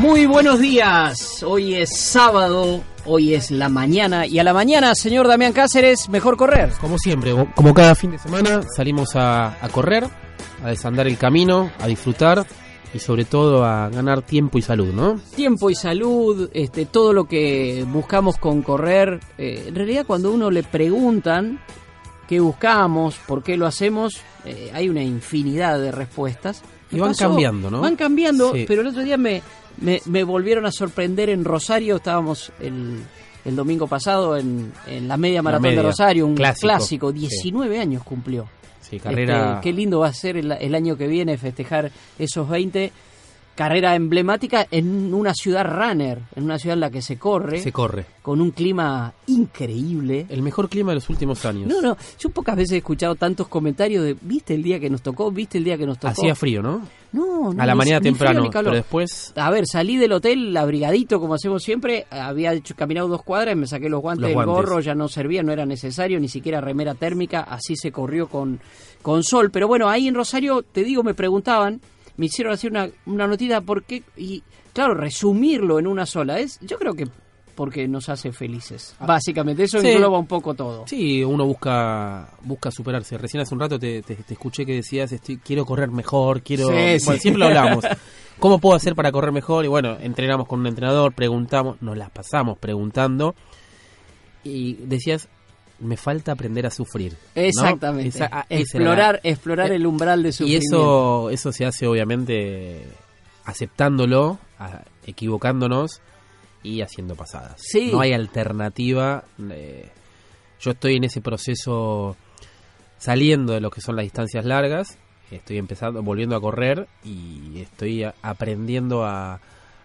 [0.00, 5.28] Muy buenos días, hoy es sábado, hoy es la mañana y a la mañana, señor
[5.28, 6.70] Damián Cáceres, mejor correr.
[6.80, 10.06] Como siempre, como cada fin de semana, salimos a, a correr,
[10.64, 12.46] a desandar el camino, a disfrutar
[12.94, 15.20] y sobre todo a ganar tiempo y salud, ¿no?
[15.36, 20.50] Tiempo y salud, este, todo lo que buscamos con correr, eh, en realidad cuando uno
[20.50, 21.60] le preguntan
[22.26, 24.14] qué buscamos, por qué lo hacemos,
[24.46, 26.62] eh, hay una infinidad de respuestas.
[26.92, 27.80] Y van pasó- cambiando, ¿no?
[27.80, 28.64] Van cambiando, Sí.
[28.66, 29.42] pero el otro día me,
[29.80, 32.98] me, me volvieron a sorprender en Rosario, estábamos el,
[33.44, 37.18] el domingo pasado en, en la media maratón media, de Rosario, un clásico, clásico, sí.
[37.20, 38.48] 19 años cumplió.
[38.80, 39.54] Sí, carrera.
[39.54, 42.90] Este, qué lindo va a ser el, el año que viene festejar esos 20.
[43.60, 47.70] Carrera emblemática en una ciudad runner, en una ciudad en la que se corre, Se
[47.72, 48.06] corre.
[48.22, 50.24] con un clima increíble.
[50.30, 51.68] El mejor clima de los últimos años.
[51.68, 55.02] No, no, yo pocas veces he escuchado tantos comentarios de, ¿viste el día que nos
[55.02, 55.30] tocó?
[55.30, 56.12] ¿Viste el día que nos tocó?
[56.12, 56.80] Hacía frío, ¿no?
[57.12, 58.70] No, no, A la mañana frío temprano, calor.
[58.72, 63.22] pero después A ver, salí del hotel abrigadito como hacemos siempre, había hecho, caminado dos
[63.22, 64.54] cuadras, me saqué los guantes, Los el guantes.
[64.54, 68.58] gorro ya no servía, no era necesario, ni siquiera remera térmica, así se corrió con,
[69.02, 69.50] con sol.
[69.50, 71.80] Pero bueno, ahí en Rosario, te digo, me preguntaban,
[72.16, 74.02] me hicieron hacer una, una notita, ¿por qué?
[74.16, 77.06] Y claro, resumirlo en una sola, es yo creo que
[77.54, 78.94] porque nos hace felices.
[79.00, 79.80] Básicamente, eso Ah.
[79.82, 79.88] Sí.
[79.88, 80.86] engloba un poco todo.
[80.86, 83.18] Sí, uno busca busca superarse.
[83.18, 86.68] Recién hace un rato te, te- te escuché que decías, estoy, quiero correr mejor, quiero...
[86.68, 87.18] Sí, bueno, sí.
[87.18, 87.84] siempre lo hablamos.
[88.38, 89.66] ¿Cómo puedo hacer para correr mejor?
[89.66, 93.34] Y bueno, entrenamos con un entrenador, preguntamos, nos las pasamos preguntando.
[94.42, 95.28] Y decías,
[95.80, 97.16] me falta aprender a sufrir.
[97.34, 98.22] Exactamente.
[98.30, 100.66] Ah, esa explorar explorar el umbral de y sufrimiento.
[100.76, 102.84] eso, eso se hace obviamente
[103.44, 106.00] aceptándolo, a- equivocándonos
[106.62, 107.54] y haciendo pasadas.
[107.58, 107.90] Sí.
[107.92, 109.24] No hay alternativa.
[109.50, 109.88] eh,
[110.60, 112.16] yo estoy en ese proceso
[112.98, 114.98] saliendo de lo que son las distancias largas.
[115.30, 119.40] Estoy empezando, volviendo a correr y estoy aprendiendo a,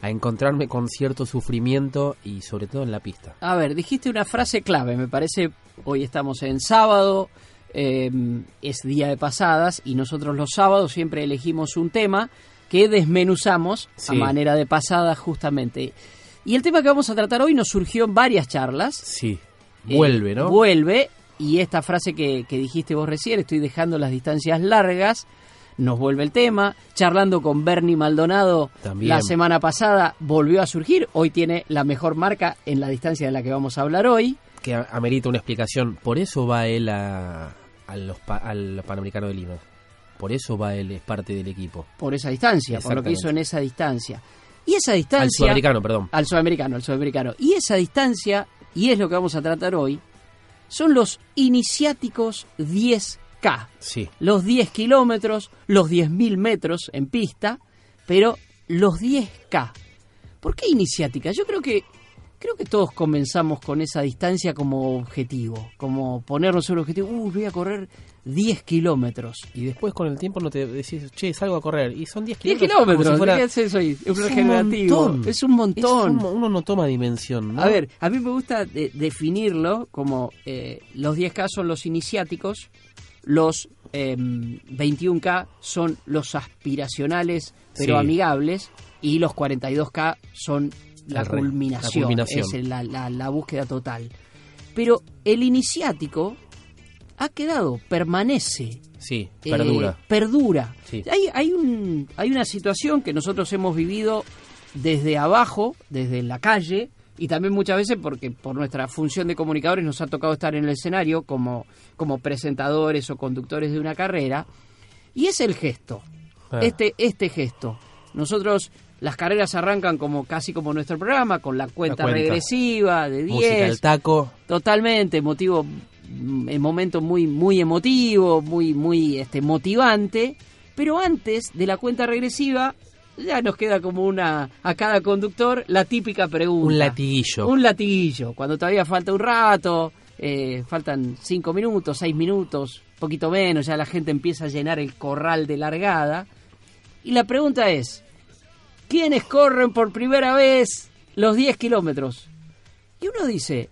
[0.06, 3.36] a encontrarme con cierto sufrimiento y sobre todo en la pista.
[3.42, 5.52] A ver, dijiste una frase clave, me parece,
[5.84, 7.30] hoy estamos en sábado,
[7.74, 8.10] eh,
[8.62, 12.30] es día de pasadas y nosotros los sábados siempre elegimos un tema
[12.70, 15.94] que desmenuzamos a manera de pasada justamente.
[16.46, 18.96] Y el tema que vamos a tratar hoy nos surgió en varias charlas.
[18.96, 19.40] Sí,
[19.88, 20.50] Eh, vuelve, ¿no?
[20.50, 25.28] Vuelve, y esta frase que, que dijiste vos recién, estoy dejando las distancias largas,
[25.78, 26.76] nos vuelve el tema.
[26.94, 29.10] Charlando con Bernie Maldonado También.
[29.10, 33.32] la semana pasada volvió a surgir, hoy tiene la mejor marca en la distancia de
[33.34, 34.38] la que vamos a hablar hoy.
[34.62, 35.98] que amerita una explicación.
[36.02, 37.54] Por eso va él a,
[37.88, 39.56] a los pa- al Panamericano de Lima.
[40.18, 41.86] Por eso va él, es parte del equipo.
[41.98, 44.22] por esa distancia, por lo que hizo en esa distancia.
[44.66, 45.26] Y esa distancia...
[45.26, 46.10] Al sudamericano, perdón.
[46.12, 47.34] Al sudamericano, al sudamericano.
[47.38, 50.00] Y esa distancia, y es lo que vamos a tratar hoy,
[50.70, 52.48] son los iniciáticos
[53.46, 53.68] 10K.
[53.80, 54.10] Sí.
[54.20, 57.60] Los 10 kilómetros, los 10.000 metros en pista,
[58.06, 58.38] pero
[58.68, 59.72] los 10K.
[60.40, 61.32] ¿Por qué iniciática?
[61.32, 61.84] Yo creo que
[62.38, 67.46] creo que todos comenzamos con esa distancia como objetivo, como ponernos un objetivo, uy, voy
[67.46, 67.90] a correr
[68.24, 69.38] 10 kilómetros.
[69.56, 71.92] Y después con el tiempo no te decís, che, salgo a correr.
[71.98, 72.78] Y son 10 10 kilómetros.
[72.80, 73.80] como kilómetros, si fuera- ¿qué es eso?
[73.80, 75.28] Es un.
[75.28, 76.10] Es un montón.
[76.10, 77.56] Es un mo- uno no toma dimensión.
[77.56, 77.62] ¿no?
[77.62, 82.70] A ver, a mí me gusta de- definirlo como eh, los 10K son los iniciáticos,
[83.26, 88.00] los eh, 21K son los aspiracionales pero Sí.
[88.00, 90.72] amigables y los 42K son
[91.08, 94.10] la culminación, es la, la- la búsqueda total.
[94.74, 96.36] Pero el iniciático
[97.18, 99.98] ha quedado, permanece, Sí, eh, perdura.
[100.08, 100.76] perdura.
[100.86, 101.04] Sí.
[101.12, 104.24] Hay, hay, un, hay una situación que nosotros hemos vivido
[104.74, 109.86] desde abajo, desde la calle, y también muchas veces porque por nuestra función de comunicadores
[109.86, 111.66] nos ha tocado estar en el escenario como,
[111.96, 114.46] como presentadores o conductores de una carrera,
[115.14, 116.02] y es el gesto,
[116.52, 116.60] Ah.
[116.62, 117.78] este, este gesto.
[118.14, 122.20] Nosotros, las carreras arrancan como casi como nuestro programa, con la cuenta, cuenta.
[122.20, 124.32] regresiva de 10, Música al taco.
[124.48, 130.38] Totalmente, emotivo, mm, momento muy, muy emotivo, muy, muy este, motivante.
[130.76, 132.76] Pero antes de la cuenta regresiva,
[133.18, 136.68] ya nos queda como una, a cada conductor, la típica pregunta.
[136.68, 137.48] Un latiguillo.
[137.48, 143.66] Un latiguillo, cuando todavía falta un rato, eh, faltan cinco minutos, seis minutos, poquito menos,
[143.66, 146.28] ya la gente empieza a llenar el corral de largada.
[147.04, 148.04] Y la pregunta es,
[148.88, 152.30] ¿quiénes corren por primera vez los 10 kilómetros?
[153.00, 153.70] Y uno dice,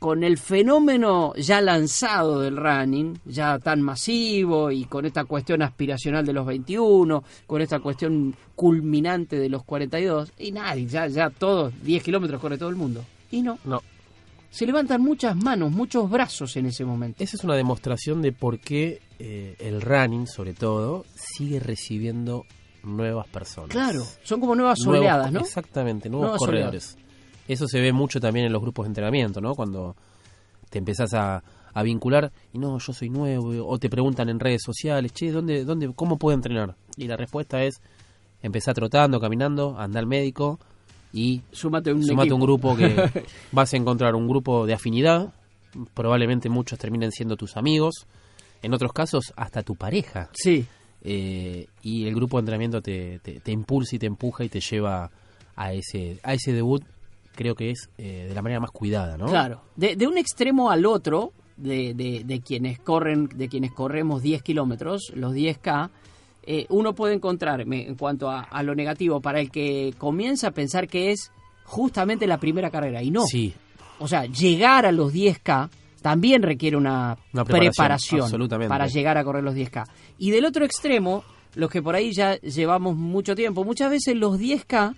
[0.00, 6.24] con el fenómeno ya lanzado del running, ya tan masivo y con esta cuestión aspiracional
[6.26, 11.72] de los 21, con esta cuestión culminante de los 42, y nadie, ya, ya todos,
[11.82, 13.04] 10 kilómetros corre todo el mundo.
[13.30, 13.82] Y no, No,
[14.50, 17.22] se levantan muchas manos, muchos brazos en ese momento.
[17.22, 22.46] esa es una demostración de por qué eh, el running, sobre todo, sigue recibiendo
[22.84, 23.68] nuevas personas.
[23.68, 25.40] Claro, son como nuevas Nuevos- oleadas, ¿no?
[25.40, 26.96] Exactamente, nuevos Nuevas corredores.
[27.48, 29.54] Eso se ve mucho también en los grupos de entrenamiento, ¿no?
[29.54, 29.96] Cuando
[30.70, 31.42] te empezás a,
[31.72, 35.64] a vincular y no, yo soy nuevo, o te preguntan en redes sociales, che, ¿dónde,
[35.64, 36.76] dónde, ¿cómo puedo entrenar?
[36.96, 37.80] Y la respuesta es,
[38.42, 40.58] empezar trotando, caminando, anda al médico
[41.12, 42.94] y Súmate un sumate un grupo que
[43.52, 45.32] vas a encontrar un grupo de afinidad,
[45.94, 48.06] probablemente muchos terminen siendo tus amigos,
[48.62, 50.30] en otros casos hasta tu pareja.
[50.32, 50.66] Sí,
[51.02, 54.60] Eh, y el grupo de entrenamiento te, te, te impulsa y te empuja y te
[54.60, 55.10] lleva
[55.56, 56.84] a ese, a ese debut,
[57.34, 59.26] creo que es eh, de la manera más cuidada, ¿no?
[59.26, 64.22] Claro, de, de un extremo al otro, de, de- de quienes corren, de quienes corremos
[64.22, 65.90] 10 kilómetros, los 10K,
[66.42, 70.50] eh, uno puede encontrar, en cuanto a, a lo negativo, para el que comienza a
[70.52, 71.30] pensar que es
[71.64, 73.24] justamente la primera carrera, y no.
[73.26, 73.54] Sí,
[73.98, 75.68] O sea, llegar a los 10K
[76.00, 78.68] también requiere una, Una preparación, preparación, absolutamente.
[78.70, 79.84] para llegar a correr los 10K.
[80.18, 81.22] Y del otro extremo,
[81.54, 84.96] los que por ahí ya llevamos mucho tiempo, muchas veces los 10K,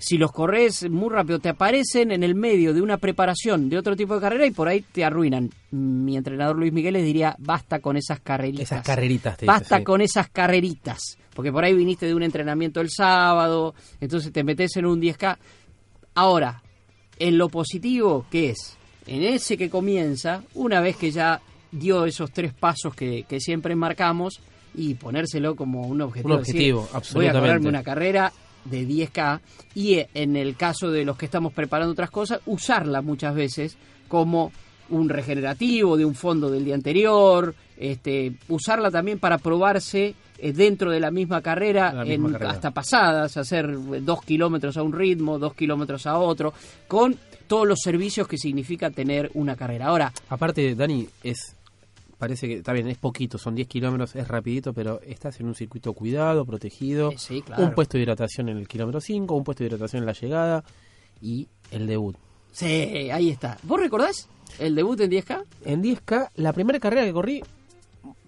[0.00, 3.94] si los corres muy rápido, te aparecen en el medio de una preparación de otro
[3.94, 5.50] tipo de carrera y por ahí te arruinan.
[5.70, 8.72] Mi entrenador Luis Miguel les diría, basta con esas carreritas.
[8.72, 9.84] esas carreritas te dice, Basta sí.
[9.84, 11.18] con esas carreritas.
[11.34, 15.36] Porque por ahí viniste de un entrenamiento el sábado, entonces te metes en un 10K.
[16.14, 16.62] Ahora,
[17.18, 18.76] en lo positivo, ¿qué es?
[19.06, 23.76] En ese que comienza, una vez que ya dio esos tres pasos que, que siempre
[23.76, 24.40] marcamos
[24.74, 26.34] y ponérselo como un objetivo.
[26.34, 27.40] Un objetivo, decir, Voy a absolutamente.
[27.40, 28.32] correrme una carrera
[28.64, 29.40] de 10K
[29.74, 33.76] y eh, en el caso de los que estamos preparando otras cosas, usarla muchas veces
[34.08, 34.52] como
[34.90, 40.90] un regenerativo de un fondo del día anterior, este, usarla también para probarse eh, dentro
[40.90, 42.50] de la misma carrera, La misma en- carrera.
[42.52, 46.52] hasta pasadas, hacer eh, dos kilómetros a un ritmo, dos kilómetros a otro,
[46.88, 47.16] con
[47.46, 49.86] todos los servicios que significa tener una carrera.
[49.86, 51.56] Ahora, Aparte, Dani, es
[52.20, 55.54] parece que está bien, es poquito, son 10 kilómetros, es rapidito, pero estás en un
[55.56, 57.64] circuito cuidado, protegido, Eh, sí, claro.
[57.64, 60.62] un puesto de hidratación en el kilómetro 5, un puesto de hidratación en la llegada
[61.20, 62.14] y el debut.
[62.52, 62.66] sí,
[63.10, 63.58] ahí está.
[63.64, 64.28] ¿Vos recordás
[64.60, 65.44] el debut en 10K?
[65.64, 67.42] En 10K, la primera carrera que corrí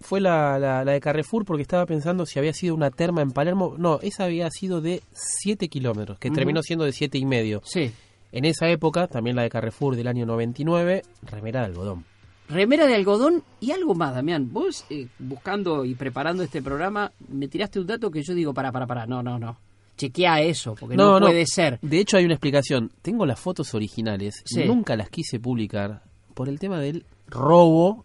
[0.00, 3.30] fue la, la, la de Carrefour porque estaba pensando si había sido una terma en
[3.30, 3.74] Palermo.
[3.78, 7.62] No, esa había sido de 7 kilómetros, que terminó siendo de siete y medio.
[7.64, 7.92] Sí.
[8.32, 12.04] En esa época, también la de Carrefour del año 99, remera de algodón.
[12.52, 14.48] Remera de algodón y algo más, Damián.
[14.52, 18.70] Vos, eh, buscando y preparando este programa, me tiraste un dato que yo digo, para,
[18.70, 19.56] para, para, no, no, no.
[19.96, 21.78] Chequea eso, porque no, puede ser.
[21.82, 22.90] De hecho, hay una explicación.
[23.02, 24.64] Tengo las fotos originales, Sí.
[24.64, 26.02] nunca las quise publicar
[26.34, 28.04] por el tema del robo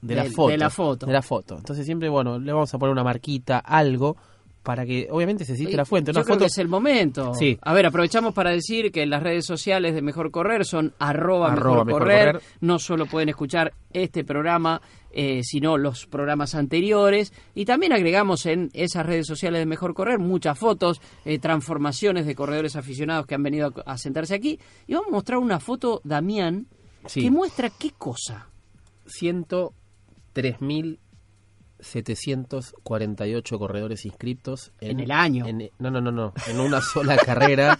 [0.00, 0.48] de, la foto.
[0.48, 1.06] de la foto.
[1.06, 1.56] De la foto.
[1.58, 4.16] Entonces siempre, bueno, le vamos a poner una marquita, algo,
[4.68, 6.12] para que obviamente se cite la fuente.
[6.12, 7.32] Yo Una creo foto que es el momento.
[7.32, 7.58] Sí.
[7.62, 11.84] A ver, aprovechamos para decir que las redes sociales de Mejor Correr son arroba, Arroba
[11.84, 12.26] mejor, Mejor correr.
[12.32, 12.42] Correr.
[12.60, 17.32] No solo pueden escuchar este programa, eh, sino los programas anteriores.
[17.54, 22.34] Y también agregamos en esas redes sociales de Mejor Correr muchas fotos, eh, transformaciones de
[22.34, 24.60] corredores aficionados que han venido a, a sentarse aquí.
[24.86, 26.66] Y vamos a mostrar una foto, Damián,
[27.06, 27.22] Sí.
[27.22, 28.50] que muestra qué cosa.
[31.80, 35.46] 103.748 corredores inscriptos En el año.
[35.46, 36.32] en- no, no, no, no.
[36.48, 37.78] En una sola carrera.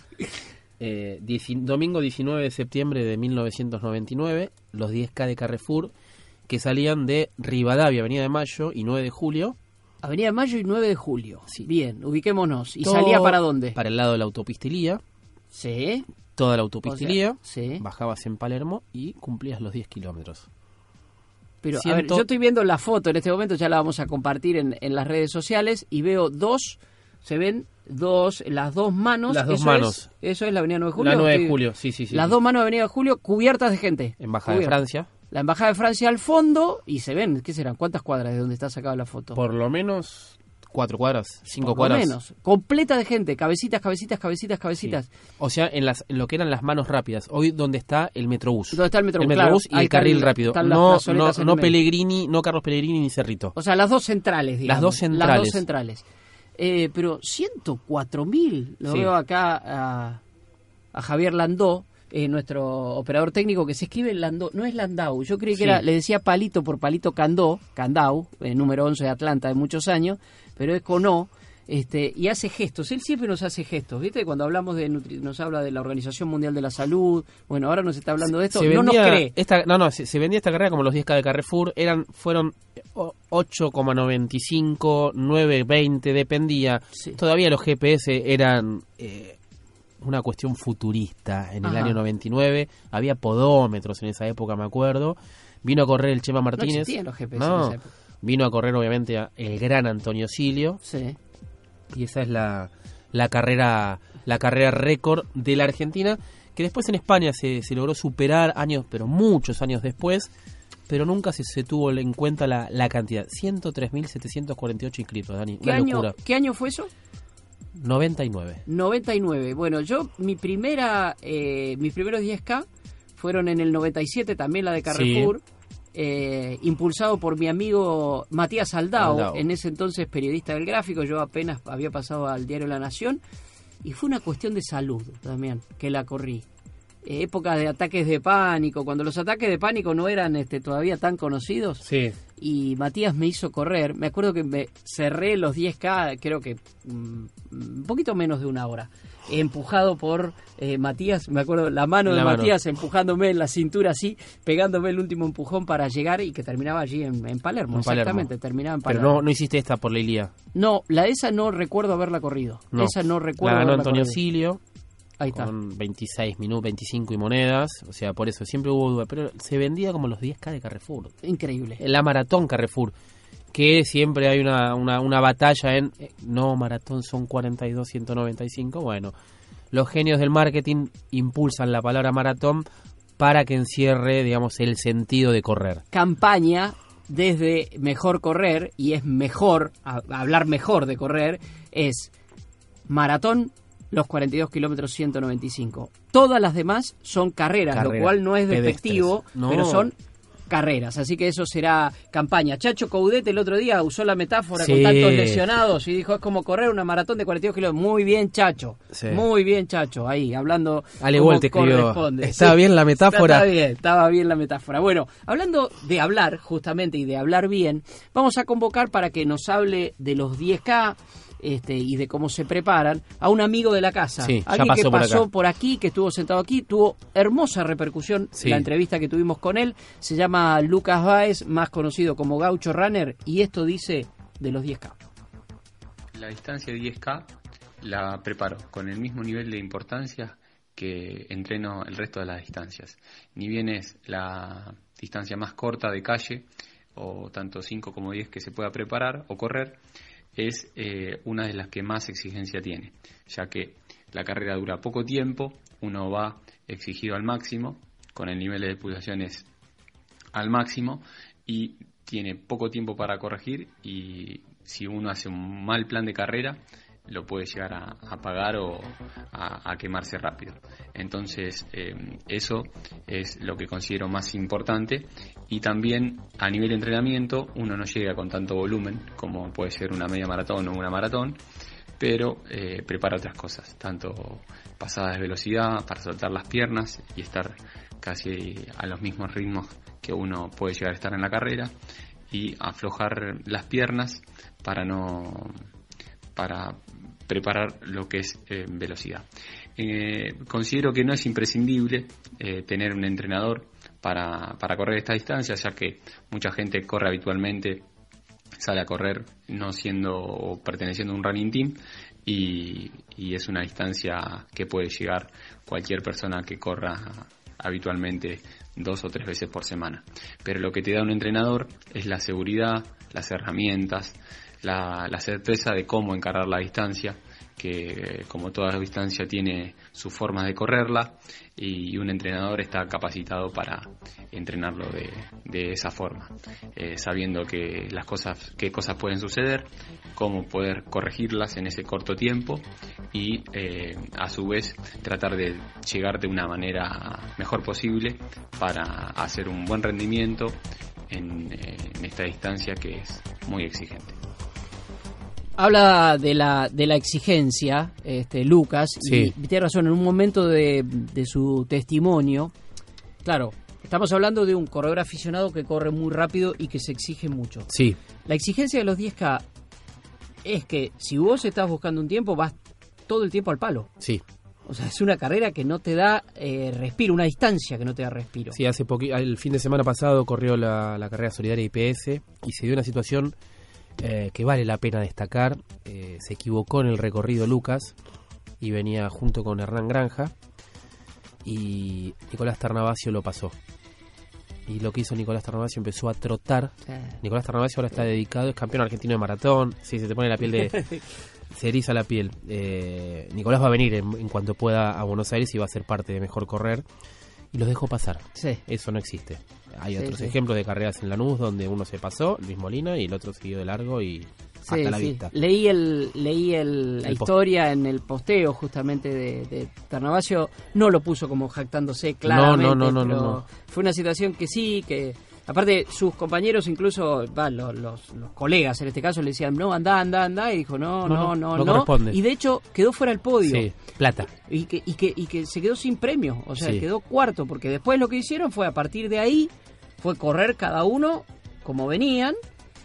[0.80, 1.20] Eh,
[1.56, 5.90] domingo 19 de septiembre de 1999, los 10K de Carrefour,
[6.46, 9.56] que salían de Rivadavia, Avenida de Mayo y 9 de julio.
[10.00, 11.42] Avenida Mayo y 9 de julio.
[11.46, 11.64] Sí.
[11.66, 12.76] Bien, ubiquémonos.
[12.76, 13.72] ¿Y Todo salía para dónde?
[13.72, 15.00] Para el lado de la autopistilía.
[15.48, 16.04] Sí.
[16.36, 17.36] Toda la O autopistilía.
[17.42, 17.78] sea, sí.
[17.80, 20.48] Bajabas en Palermo y cumplías los 10 kilómetros.
[21.60, 23.98] Pero a Ciento- ver, yo estoy viendo la foto en este momento, ya la vamos
[24.00, 26.78] a compartir en, en las redes sociales y veo dos,
[27.20, 29.34] se ven dos, las dos manos.
[29.34, 29.98] Las dos eso manos.
[30.20, 31.10] Es, eso es la Avenida 9 de Julio.
[31.12, 32.14] La 9 de Estoy- julio, sí, sí, sí.
[32.14, 32.30] Las sí.
[32.30, 34.14] dos manos de Avenida de Julio cubiertas de gente.
[34.18, 34.64] Embajada de.
[34.66, 35.08] Francia.
[35.30, 37.74] La Embajada de Francia al fondo y se ven, ¿qué serán?
[37.74, 39.34] ¿Cuántas cuadras de donde está sacada la foto?
[39.34, 40.37] Por lo menos
[40.72, 42.00] cuatro cuadras, cinco Por lo cuadras.
[42.06, 42.34] menos.
[42.42, 45.10] Completa de gente, cabecitas, cabecitas, cabecitas, cabecitas.
[45.38, 47.26] O sea, en, las, en lo que eran las manos rápidas.
[47.30, 48.70] Hoy donde está el Metrobús.
[48.72, 49.24] ¿Dónde está el Metrobús?
[49.24, 50.52] El Metrobús Claro, y el carril rápido.
[50.54, 51.56] No, no, no.
[51.56, 53.52] Pellegrini, no Carlos Pellegrini ni Cerrito.
[53.56, 54.76] O sea, las dos centrales, digamos.
[54.76, 55.52] Las dos Las dos centrales.
[55.52, 56.04] centrales.
[56.60, 58.98] Eh, pero 104 mil, lo Sí.
[58.98, 60.20] veo acá a,
[60.92, 65.38] a Javier Landó, eh, nuestro operador técnico, que se escribe Landó, no es Landau, yo
[65.38, 65.64] creí que Sí.
[65.64, 69.86] era, le decía palito por palito Candó, Candau, eh, número 11 de Atlanta de muchos
[69.88, 70.18] años,
[70.58, 71.28] pero es con O,
[71.66, 74.24] este, y hace gestos, él siempre nos hace gestos, ¿viste?
[74.24, 77.82] Cuando hablamos de, nutri- nos habla de la Organización Mundial de la Salud, bueno, ahora
[77.82, 79.32] nos está hablando de esto, se no nos cree.
[79.36, 82.54] esta, no, no, se, se vendía esta carrera como los 10K de Carrefour, eran fueron
[82.94, 86.80] o- 8,95, 9,20, dependía.
[86.90, 87.12] Sí.
[87.12, 89.36] Todavía los GPS eran eh,
[90.00, 91.84] una cuestión futurista en el Ajá.
[91.84, 95.16] año 99, había podómetros en esa época, me acuerdo.
[95.62, 96.76] Vino a correr el Chema Martínez.
[96.82, 97.90] existían los GPS en No, esa época.
[98.20, 101.16] Vino a correr obviamente a- el gran Antonio Silio Sí.
[101.96, 102.70] y esa es la,
[103.12, 106.18] la carrera la carrera récord de la Argentina
[106.54, 110.30] que después en España se, se logró superar años pero muchos años después
[110.88, 115.74] pero nunca se, se tuvo en cuenta la, la cantidad 103.748 inscritos Dani ¿Qué una
[115.76, 116.86] año, locura ¿Qué año fue eso?
[117.74, 119.54] 99 99.
[119.54, 122.64] Bueno, yo mi primera, eh, mis primeros 10K
[123.14, 125.40] fueron en el 97, también la de Carrefour,
[126.00, 129.36] eh, impulsado por mi amigo Matías Aldao, Aldao.
[129.36, 133.20] en ese entonces periodista del gráfico, yo apenas había pasado al diario La Nación,
[133.82, 136.44] y fue una cuestión de salud también que la corrí.
[137.10, 140.98] Eh, época de ataques de pánico, cuando los ataques de pánico no eran este, todavía
[140.98, 143.94] tan conocidos, sí y Matías me hizo correr.
[143.94, 148.66] Me acuerdo que me cerré los 10K, creo que mm, un poquito menos de una
[148.66, 148.90] hora.
[149.30, 152.38] Empujado por eh, Matías, me acuerdo la mano de La mano.
[152.38, 156.80] Matías empujándome en la cintura así, pegándome el último empujón para llegar y que terminaba
[156.80, 157.76] allí en, en Palermo.
[157.76, 158.00] En Palermo.
[158.00, 159.16] exactamente, terminaba en pero Palermo.
[159.16, 162.60] no, no hiciste esta por la Ilía No, la esa no recuerdo haberla corrido.
[162.70, 162.84] no.
[162.84, 164.04] Esa no recuerdo la ganó haberla Antonio.
[164.06, 164.60] Silio
[165.18, 165.44] Ahí está.
[165.46, 169.58] con 26 minutos 25 y monedas o sea por eso siempre hubo duda pero se
[169.58, 171.76] vendía como los 10K de Carrefour Increíble.
[171.80, 172.92] la maratón Carrefour,
[173.52, 179.12] que siempre hay una, una, una batalla en, eh, no, maratón son 42, 195, bueno,
[179.70, 182.64] los genios del marketing impulsan la palabra maratón
[183.16, 185.82] para que encierre, digamos, el sentido de correr.
[185.90, 186.74] campaña
[187.08, 191.40] desde mejor correr y es mejor a- hablar mejor de correr
[191.72, 192.12] es
[192.86, 193.50] maratón
[193.90, 199.24] los 42 kilómetros 195 todas las demás son carreras, lo cual no es despectivo.
[199.34, 199.50] No.
[199.50, 199.92] pero son
[200.48, 204.82] carreras así que eso será campaña Chacho Coudet el otro día usó la metáfora con
[204.82, 208.78] tantos lesionados y dijo es como correr una maratón de 42 kilómetros muy bien Chacho
[208.90, 209.08] Sí.
[209.08, 212.24] muy bien Chacho ahí hablando Ale como te corresponde.
[212.28, 213.36] "Estaba bien la metáfora".
[213.36, 214.80] Está bien, estaba bien la metáfora.
[214.80, 217.82] Bueno, hablando de hablar, justamente, y de hablar bien,
[218.14, 220.96] vamos a convocar para que nos hable de los 10K
[221.40, 224.22] este, y de cómo se preparan a un amigo de la casa.
[224.22, 228.48] Sí, Alguien que pasó por aquí, que estuvo sentado aquí, tuvo hermosa repercusión Sí.
[228.48, 229.74] la entrevista que tuvimos con él.
[230.00, 234.06] Se llama Lucas Baez, más conocido como Gaucho Runner, y esto dice
[234.40, 234.94] de los 10K.
[236.20, 237.24] La distancia de 10K
[237.82, 240.36] la preparo con el mismo nivel de importancia
[240.74, 242.96] que entreno el resto de las distancias.
[243.34, 246.44] Ni bien es la distancia más corta de calle,
[246.94, 249.78] o tanto 5 como 10 que se pueda preparar o correr,
[250.38, 252.92] es eh, una de las que más exigencia tiene,
[253.26, 253.74] ya que
[254.12, 257.76] la carrera dura poco tiempo, uno va exigido al máximo,
[258.14, 259.44] con el nivel de pulsaciones
[260.32, 261.02] al máximo
[261.44, 266.56] y tiene poco tiempo para corregir y si uno hace un mal plan de carrera
[267.08, 268.80] lo puede llegar a, a pagar o
[269.32, 270.54] a, a quemarse rápido.
[270.94, 271.94] Entonces eh,
[272.28, 272.62] eso
[273.06, 275.06] es lo que considero más importante
[275.48, 279.92] y también a nivel de entrenamiento uno no llega con tanto volumen como puede ser
[279.92, 281.36] una media maratón o una maratón
[281.98, 284.40] pero eh, prepara otras cosas, tanto
[284.78, 287.54] pasadas de velocidad para soltar las piernas y estar
[288.00, 289.66] casi a los mismos ritmos
[290.00, 291.68] que uno puede llegar a estar en la carrera
[292.30, 294.22] y aflojar las piernas
[294.62, 295.50] para no
[296.34, 296.76] para
[297.28, 299.24] preparar lo que es eh, velocidad.
[299.76, 302.06] Eh, considero que no es imprescindible
[302.38, 303.68] eh, tener un entrenador
[304.00, 306.00] para, para correr esta distancia, ya que
[306.32, 307.82] mucha gente corre habitualmente
[308.58, 311.74] sale a correr no siendo o perteneciendo a un running team
[312.24, 315.28] y, y es una distancia que puede llegar
[315.64, 316.96] cualquier persona que corra
[317.58, 318.40] habitualmente
[318.74, 320.02] dos o tres veces por semana.
[320.42, 324.14] Pero lo que te da un entrenador es la seguridad, las herramientas,
[324.62, 327.16] la, certeza de cómo encarar la distancia,
[327.56, 331.14] que como toda distancia tiene sus formas de correrla
[331.56, 333.80] y un entrenador está capacitado para
[334.30, 335.10] entrenarlo de,
[335.44, 336.28] de esa forma,
[336.76, 339.64] eh, sabiendo que las cosas, qué cosas pueden suceder,
[340.14, 342.60] cómo poder corregirlas en ese corto tiempo
[343.12, 345.56] y eh, a su vez tratar de
[345.92, 348.16] llegar de una manera mejor posible
[348.58, 348.82] para
[349.16, 350.46] hacer un buen rendimiento
[351.08, 354.17] en, eh, en esta distancia que es muy exigente.
[355.60, 359.32] Habla de la, de la exigencia, este, Lucas, Sí.
[359.36, 362.52] y tiene razón, en un momento de, de su testimonio,
[363.24, 363.50] claro,
[363.82, 367.62] estamos hablando de un corredor aficionado que corre muy rápido y que se exige mucho.
[367.70, 367.96] Sí,
[368.28, 369.40] La exigencia de los 10K
[370.44, 372.54] es que si vos estás buscando un tiempo, vas
[373.08, 373.88] todo el tiempo al palo.
[373.98, 374.22] sí.
[374.70, 377.94] O sea, es una carrera que no te da eh, respiro, una distancia que no
[377.94, 378.52] te da respiro.
[378.52, 378.84] Sí, hace
[379.16, 382.84] el fin de semana pasado corrió la, la carrera solidaria IPS y se dio una
[382.84, 383.34] situación
[384.02, 385.56] eh, que vale la pena destacar.
[385.84, 387.94] Eh, se equivocó en el recorrido Lucas
[388.60, 390.32] y venía junto con Hernán Granja
[391.44, 393.50] y Nicolás Tarnavasio lo pasó.
[394.66, 396.72] Y lo que hizo Nicolás Tarnavasio empezó a trotar.
[397.22, 399.74] Nicolás Tarnavasio ahora está dedicado, es campeón argentino de maratón.
[399.82, 400.84] Sí, se te pone la piel de...
[401.56, 402.30] se eriza la piel.
[402.48, 405.68] Eh, Nicolás va a venir en, en cuanto pueda a Buenos Aires y va a
[405.68, 406.84] ser parte de Mejor Correr.
[407.52, 408.18] Y los dejó pasar.
[408.34, 408.58] sí.
[408.66, 409.38] Eso no existe.
[409.80, 410.24] Hay Sí, otros sí.
[410.24, 413.58] ejemplos de carreras en Lanús donde uno se pasó, Luis Molina, y el otro siguió
[413.58, 414.26] de largo y
[414.60, 415.30] hasta la vista.
[415.32, 420.50] Leí el leí el, la El post- historia en el posteo justamente de, de Tarnavasio.
[420.74, 422.64] No lo puso como jactándose claramente.
[422.66, 423.46] no, no, no, pero no.
[423.68, 425.14] Fue una situación que sí, que
[425.48, 429.72] aparte sus compañeros, incluso va, los, los, los colegas en este caso, le decían, no,
[429.72, 430.52] anda, anda, anda.
[430.52, 432.10] Y dijo, no, No, no, no, no, no.
[432.12, 433.50] Y de hecho quedó fuera del podio.
[433.50, 434.26] Sí, plata.
[434.48, 436.78] Y que, y, que, y que se quedó sin premio, o sea, Sí.
[436.80, 439.48] quedó cuarto, porque después lo que hicieron fue a partir de ahí,
[440.00, 441.24] fue correr cada uno
[441.64, 442.34] como venían.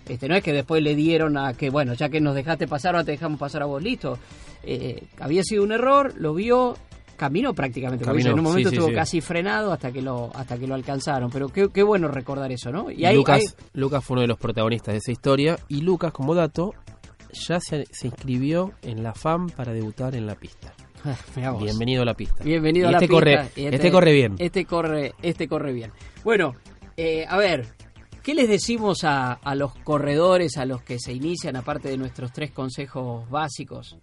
[0.08, 2.96] Este, no es que después le dieron a que, bueno, ya que nos dejaste pasar,
[2.96, 4.17] ahora te dejamos pasar a vos, listo.
[4.63, 6.76] Eh, había sido un error, lo vio,
[7.23, 8.95] caminó prácticamente, Caminó, en un momento sí, estuvo sí.
[8.95, 11.31] casi frenado hasta que lo hasta que lo alcanzaron.
[11.31, 12.91] Pero qué, qué bueno recordar eso, ¿no?
[12.91, 15.57] Y Lucas, Lucas fue uno de los protagonistas de esa historia.
[15.69, 16.73] Y Lucas, como dato,
[17.31, 20.73] ya se, se inscribió en la FAM para debutar en la pista.
[21.62, 22.43] Bienvenido a la pista.
[22.43, 23.15] Bienvenido Y a la este pista.
[23.15, 24.36] Corre, Y este, corre bien.
[24.39, 25.91] Este corre, este corre bien.
[26.25, 26.55] Bueno,
[26.97, 27.67] eh, a ver,
[28.21, 32.33] ¿qué les decimos a, a los corredores, a los que se inician, aparte de nuestros
[32.33, 33.97] tres consejos básicos?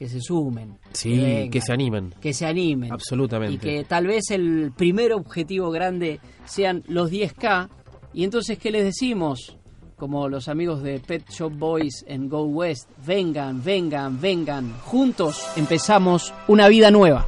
[0.00, 0.78] Que se sumen.
[0.92, 2.14] sí, vengan, que se animen.
[2.22, 2.90] Que se animen.
[2.90, 3.54] Absolutamente.
[3.54, 7.68] Y que tal vez el primer objetivo grande sean los 10K.
[8.14, 9.58] Y entonces, ¿qué les decimos?
[9.96, 14.72] Como los amigos de Pet Shop Boys en Go West, vengan, vengan, vengan.
[14.84, 17.26] Juntos empezamos una vida nueva.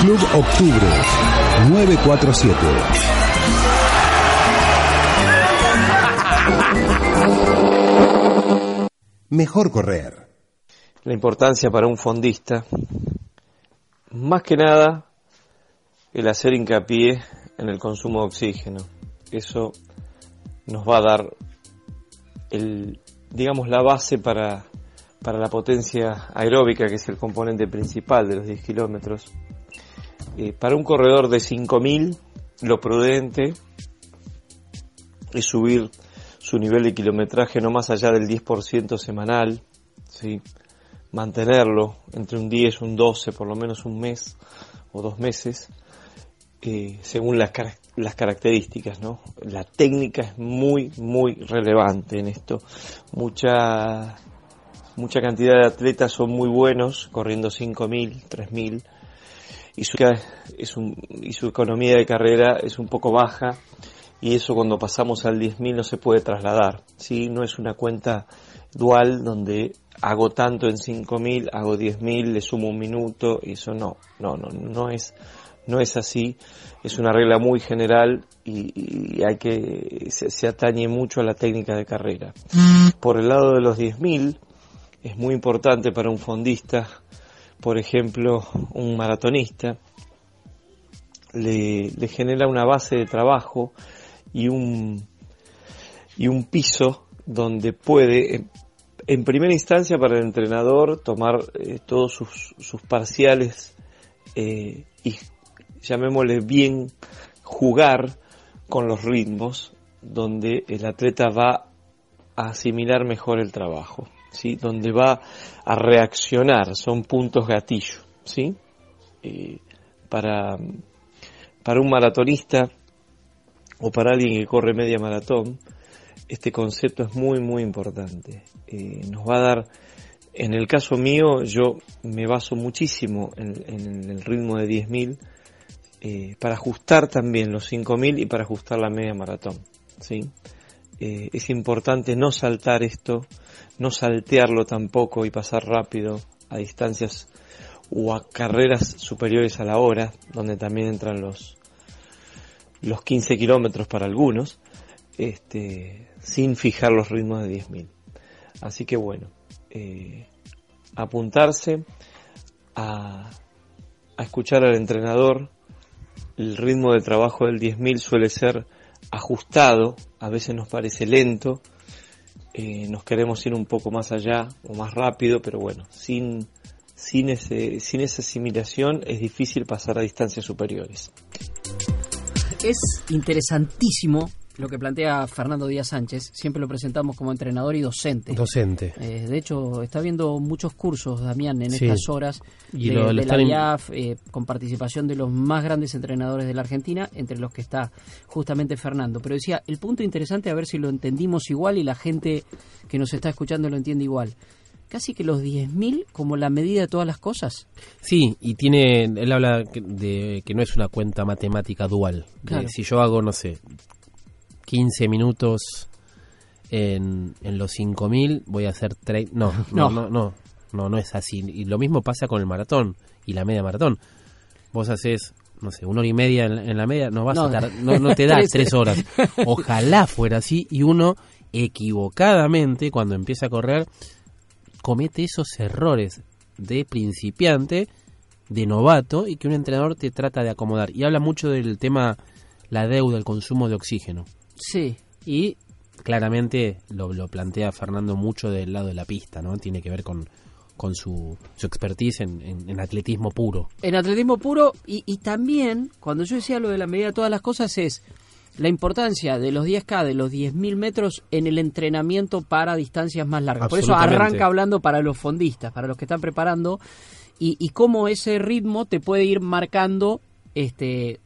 [0.00, 0.88] Club Octubre
[1.68, 2.56] 947.
[9.28, 10.26] Mejor correr.
[11.04, 12.64] la importancia para un fondista,
[14.10, 15.04] más que nada
[16.14, 17.22] el hacer hincapié
[17.58, 18.80] en el consumo de oxígeno.
[19.30, 19.72] Eso
[20.66, 21.36] nos va a dar
[22.50, 24.64] el, digamos, la base para,
[25.22, 29.32] para la potencia aeróbica, que es el componente principal de los 10 kilómetros.
[30.36, 32.16] Eh, para un corredor de 5000,
[32.62, 33.54] lo prudente
[35.32, 35.90] es subir
[36.38, 39.62] su nivel de kilometraje no más allá del 10% semanal,
[40.08, 40.40] ¿sí?
[41.12, 44.36] mantenerlo entre un 10 y un 12, por lo menos un mes
[44.92, 45.68] o dos meses,
[46.62, 47.52] eh, según las,
[48.00, 49.20] las características, ¿no?
[49.42, 52.58] La técnica es muy, muy relevante en esto.
[53.12, 54.16] Mucha,
[54.96, 58.82] mucha cantidad de atletas son muy buenos, corriendo 5.000, 3.000,
[59.76, 59.96] y su,
[60.58, 63.56] es un- y su economía de carrera es un poco baja,
[64.20, 67.28] y eso cuando pasamos al 10.000 no se puede trasladar, ¿sí?
[67.28, 68.26] No es una cuenta
[68.72, 73.96] dual donde hago tanto en 5.000, hago 10.000, le sumo un minuto, y eso no,
[74.18, 75.14] no, no, no es,
[75.66, 76.36] no es así,
[76.82, 81.84] es una regla muy general y, hay que, se, atañe mucho a la técnica de
[81.84, 82.32] carrera.
[83.00, 84.38] Por el lado de los 10.000,
[85.02, 86.88] es muy importante para un fondista,
[87.60, 88.44] por ejemplo,
[88.74, 89.76] un maratonista,
[91.32, 93.72] le, le genera una base de trabajo
[94.32, 95.06] y un,
[96.16, 98.50] y un piso donde puede, en,
[99.06, 103.74] en primera instancia para el entrenador, tomar eh, todos sus, sus parciales
[104.34, 105.16] eh, y
[105.82, 106.88] llamémosle bien
[107.42, 108.18] jugar
[108.68, 111.66] con los ritmos donde el atleta va
[112.36, 114.56] a asimilar mejor el trabajo, ¿sí?
[114.56, 115.20] donde va
[115.64, 118.54] a reaccionar, son puntos gatillo, ¿sí?
[119.22, 119.58] Eh,
[120.08, 120.56] para,
[121.62, 122.70] para un maratonista
[123.80, 125.58] o para alguien que corre media maratón,
[126.28, 128.44] este concepto es muy muy importante.
[128.66, 129.64] Eh, nos va a dar,
[130.32, 135.18] en el caso mío, yo me baso muchísimo en, en el ritmo de 10.000
[136.00, 139.58] eh, para ajustar también los 5.000 y para ajustar la media maratón.
[140.00, 140.30] ¿sí?
[140.98, 143.26] Eh, es importante no saltar esto,
[143.78, 147.28] no saltearlo tampoco y pasar rápido a distancias
[147.90, 151.58] o a carreras superiores a la hora, donde también entran los,
[152.82, 154.58] los 15 kilómetros para algunos,
[155.18, 157.88] este, sin fijar los ritmos de 10.000.
[158.60, 159.28] Así que bueno,
[159.70, 160.26] eh,
[160.94, 161.84] apuntarse
[162.74, 163.30] a,
[164.16, 165.50] a escuchar al entrenador.
[166.40, 168.64] El ritmo de trabajo del 10.000 suele ser
[169.10, 171.60] ajustado, a veces nos parece lento,
[172.54, 176.48] eh, nos queremos ir un poco más allá o más rápido, pero bueno, sin,
[176.94, 181.12] sin, ese, sin esa asimilación es difícil pasar a distancias superiores.
[182.64, 182.78] Es
[183.10, 186.30] interesantísimo lo que plantea Fernando Díaz Sánchez.
[186.32, 188.32] Siempre lo presentamos como entrenador y docente.
[188.34, 188.94] Docente.
[189.00, 191.86] Eh, de hecho, está viendo muchos cursos, Damián, en Sí.
[191.86, 192.40] estas horas
[192.72, 196.46] Y de, lo- lo de la IAF, eh, con participación de los más grandes entrenadores
[196.46, 197.90] de la Argentina, entre los que está
[198.26, 199.20] justamente Fernando.
[199.20, 202.44] Pero decía, el punto interesante, a ver si lo entendimos igual y la gente
[202.88, 204.34] que nos está escuchando lo entiende igual.
[204.88, 207.68] Casi que los 10.000 como la medida de todas las cosas.
[208.00, 212.26] Sí, y tiene, él habla de que no es una cuenta matemática dual.
[212.44, 212.66] Claro.
[212.68, 213.58] si yo hago, no sé,
[214.70, 215.88] 15 minutos
[216.70, 219.32] en, en los 5000, voy a hacer 30.
[219.34, 219.90] No, no, No.
[219.90, 220.34] no, no,
[220.72, 221.42] no, no es así.
[221.46, 222.94] Y lo mismo pasa con el maratón
[223.26, 223.98] y la media maratón.
[224.72, 227.34] Vos haces, no sé, una hora y media en, la- en la media, no vas
[227.36, 228.50] No, a tar- no, no te da tres.
[228.50, 229.04] tres horas.
[229.46, 231.16] Ojalá fuera así y uno
[231.52, 233.88] equivocadamente cuando empieza a correr
[234.82, 236.22] comete esos errores
[236.56, 237.88] de principiante,
[238.48, 240.90] de novato y que un entrenador te trata de acomodar.
[240.94, 242.16] Y habla mucho del tema
[242.68, 244.24] la deuda, el consumo de oxígeno.
[244.60, 244.96] Sí,
[245.26, 245.56] y
[246.02, 249.58] Claramente lo, lo plantea Fernando mucho del lado de la pista, ¿no?
[249.58, 250.26] Tiene que ver con,
[250.76, 253.68] con su, su expertise en, en- en atletismo puro.
[253.82, 257.30] en atletismo puro y, y también, cuando yo decía lo de la medida de todas
[257.30, 258.02] las cosas, es
[258.56, 263.42] la importancia de los 10K, de los 10.000 metros en el entrenamiento para distancias más
[263.42, 263.68] largas.
[263.68, 266.80] Por eso arranca hablando para los fondistas, para los que están preparando,
[267.38, 270.22] y, y cómo ese ritmo te puede ir marcando
[270.54, 271.20] este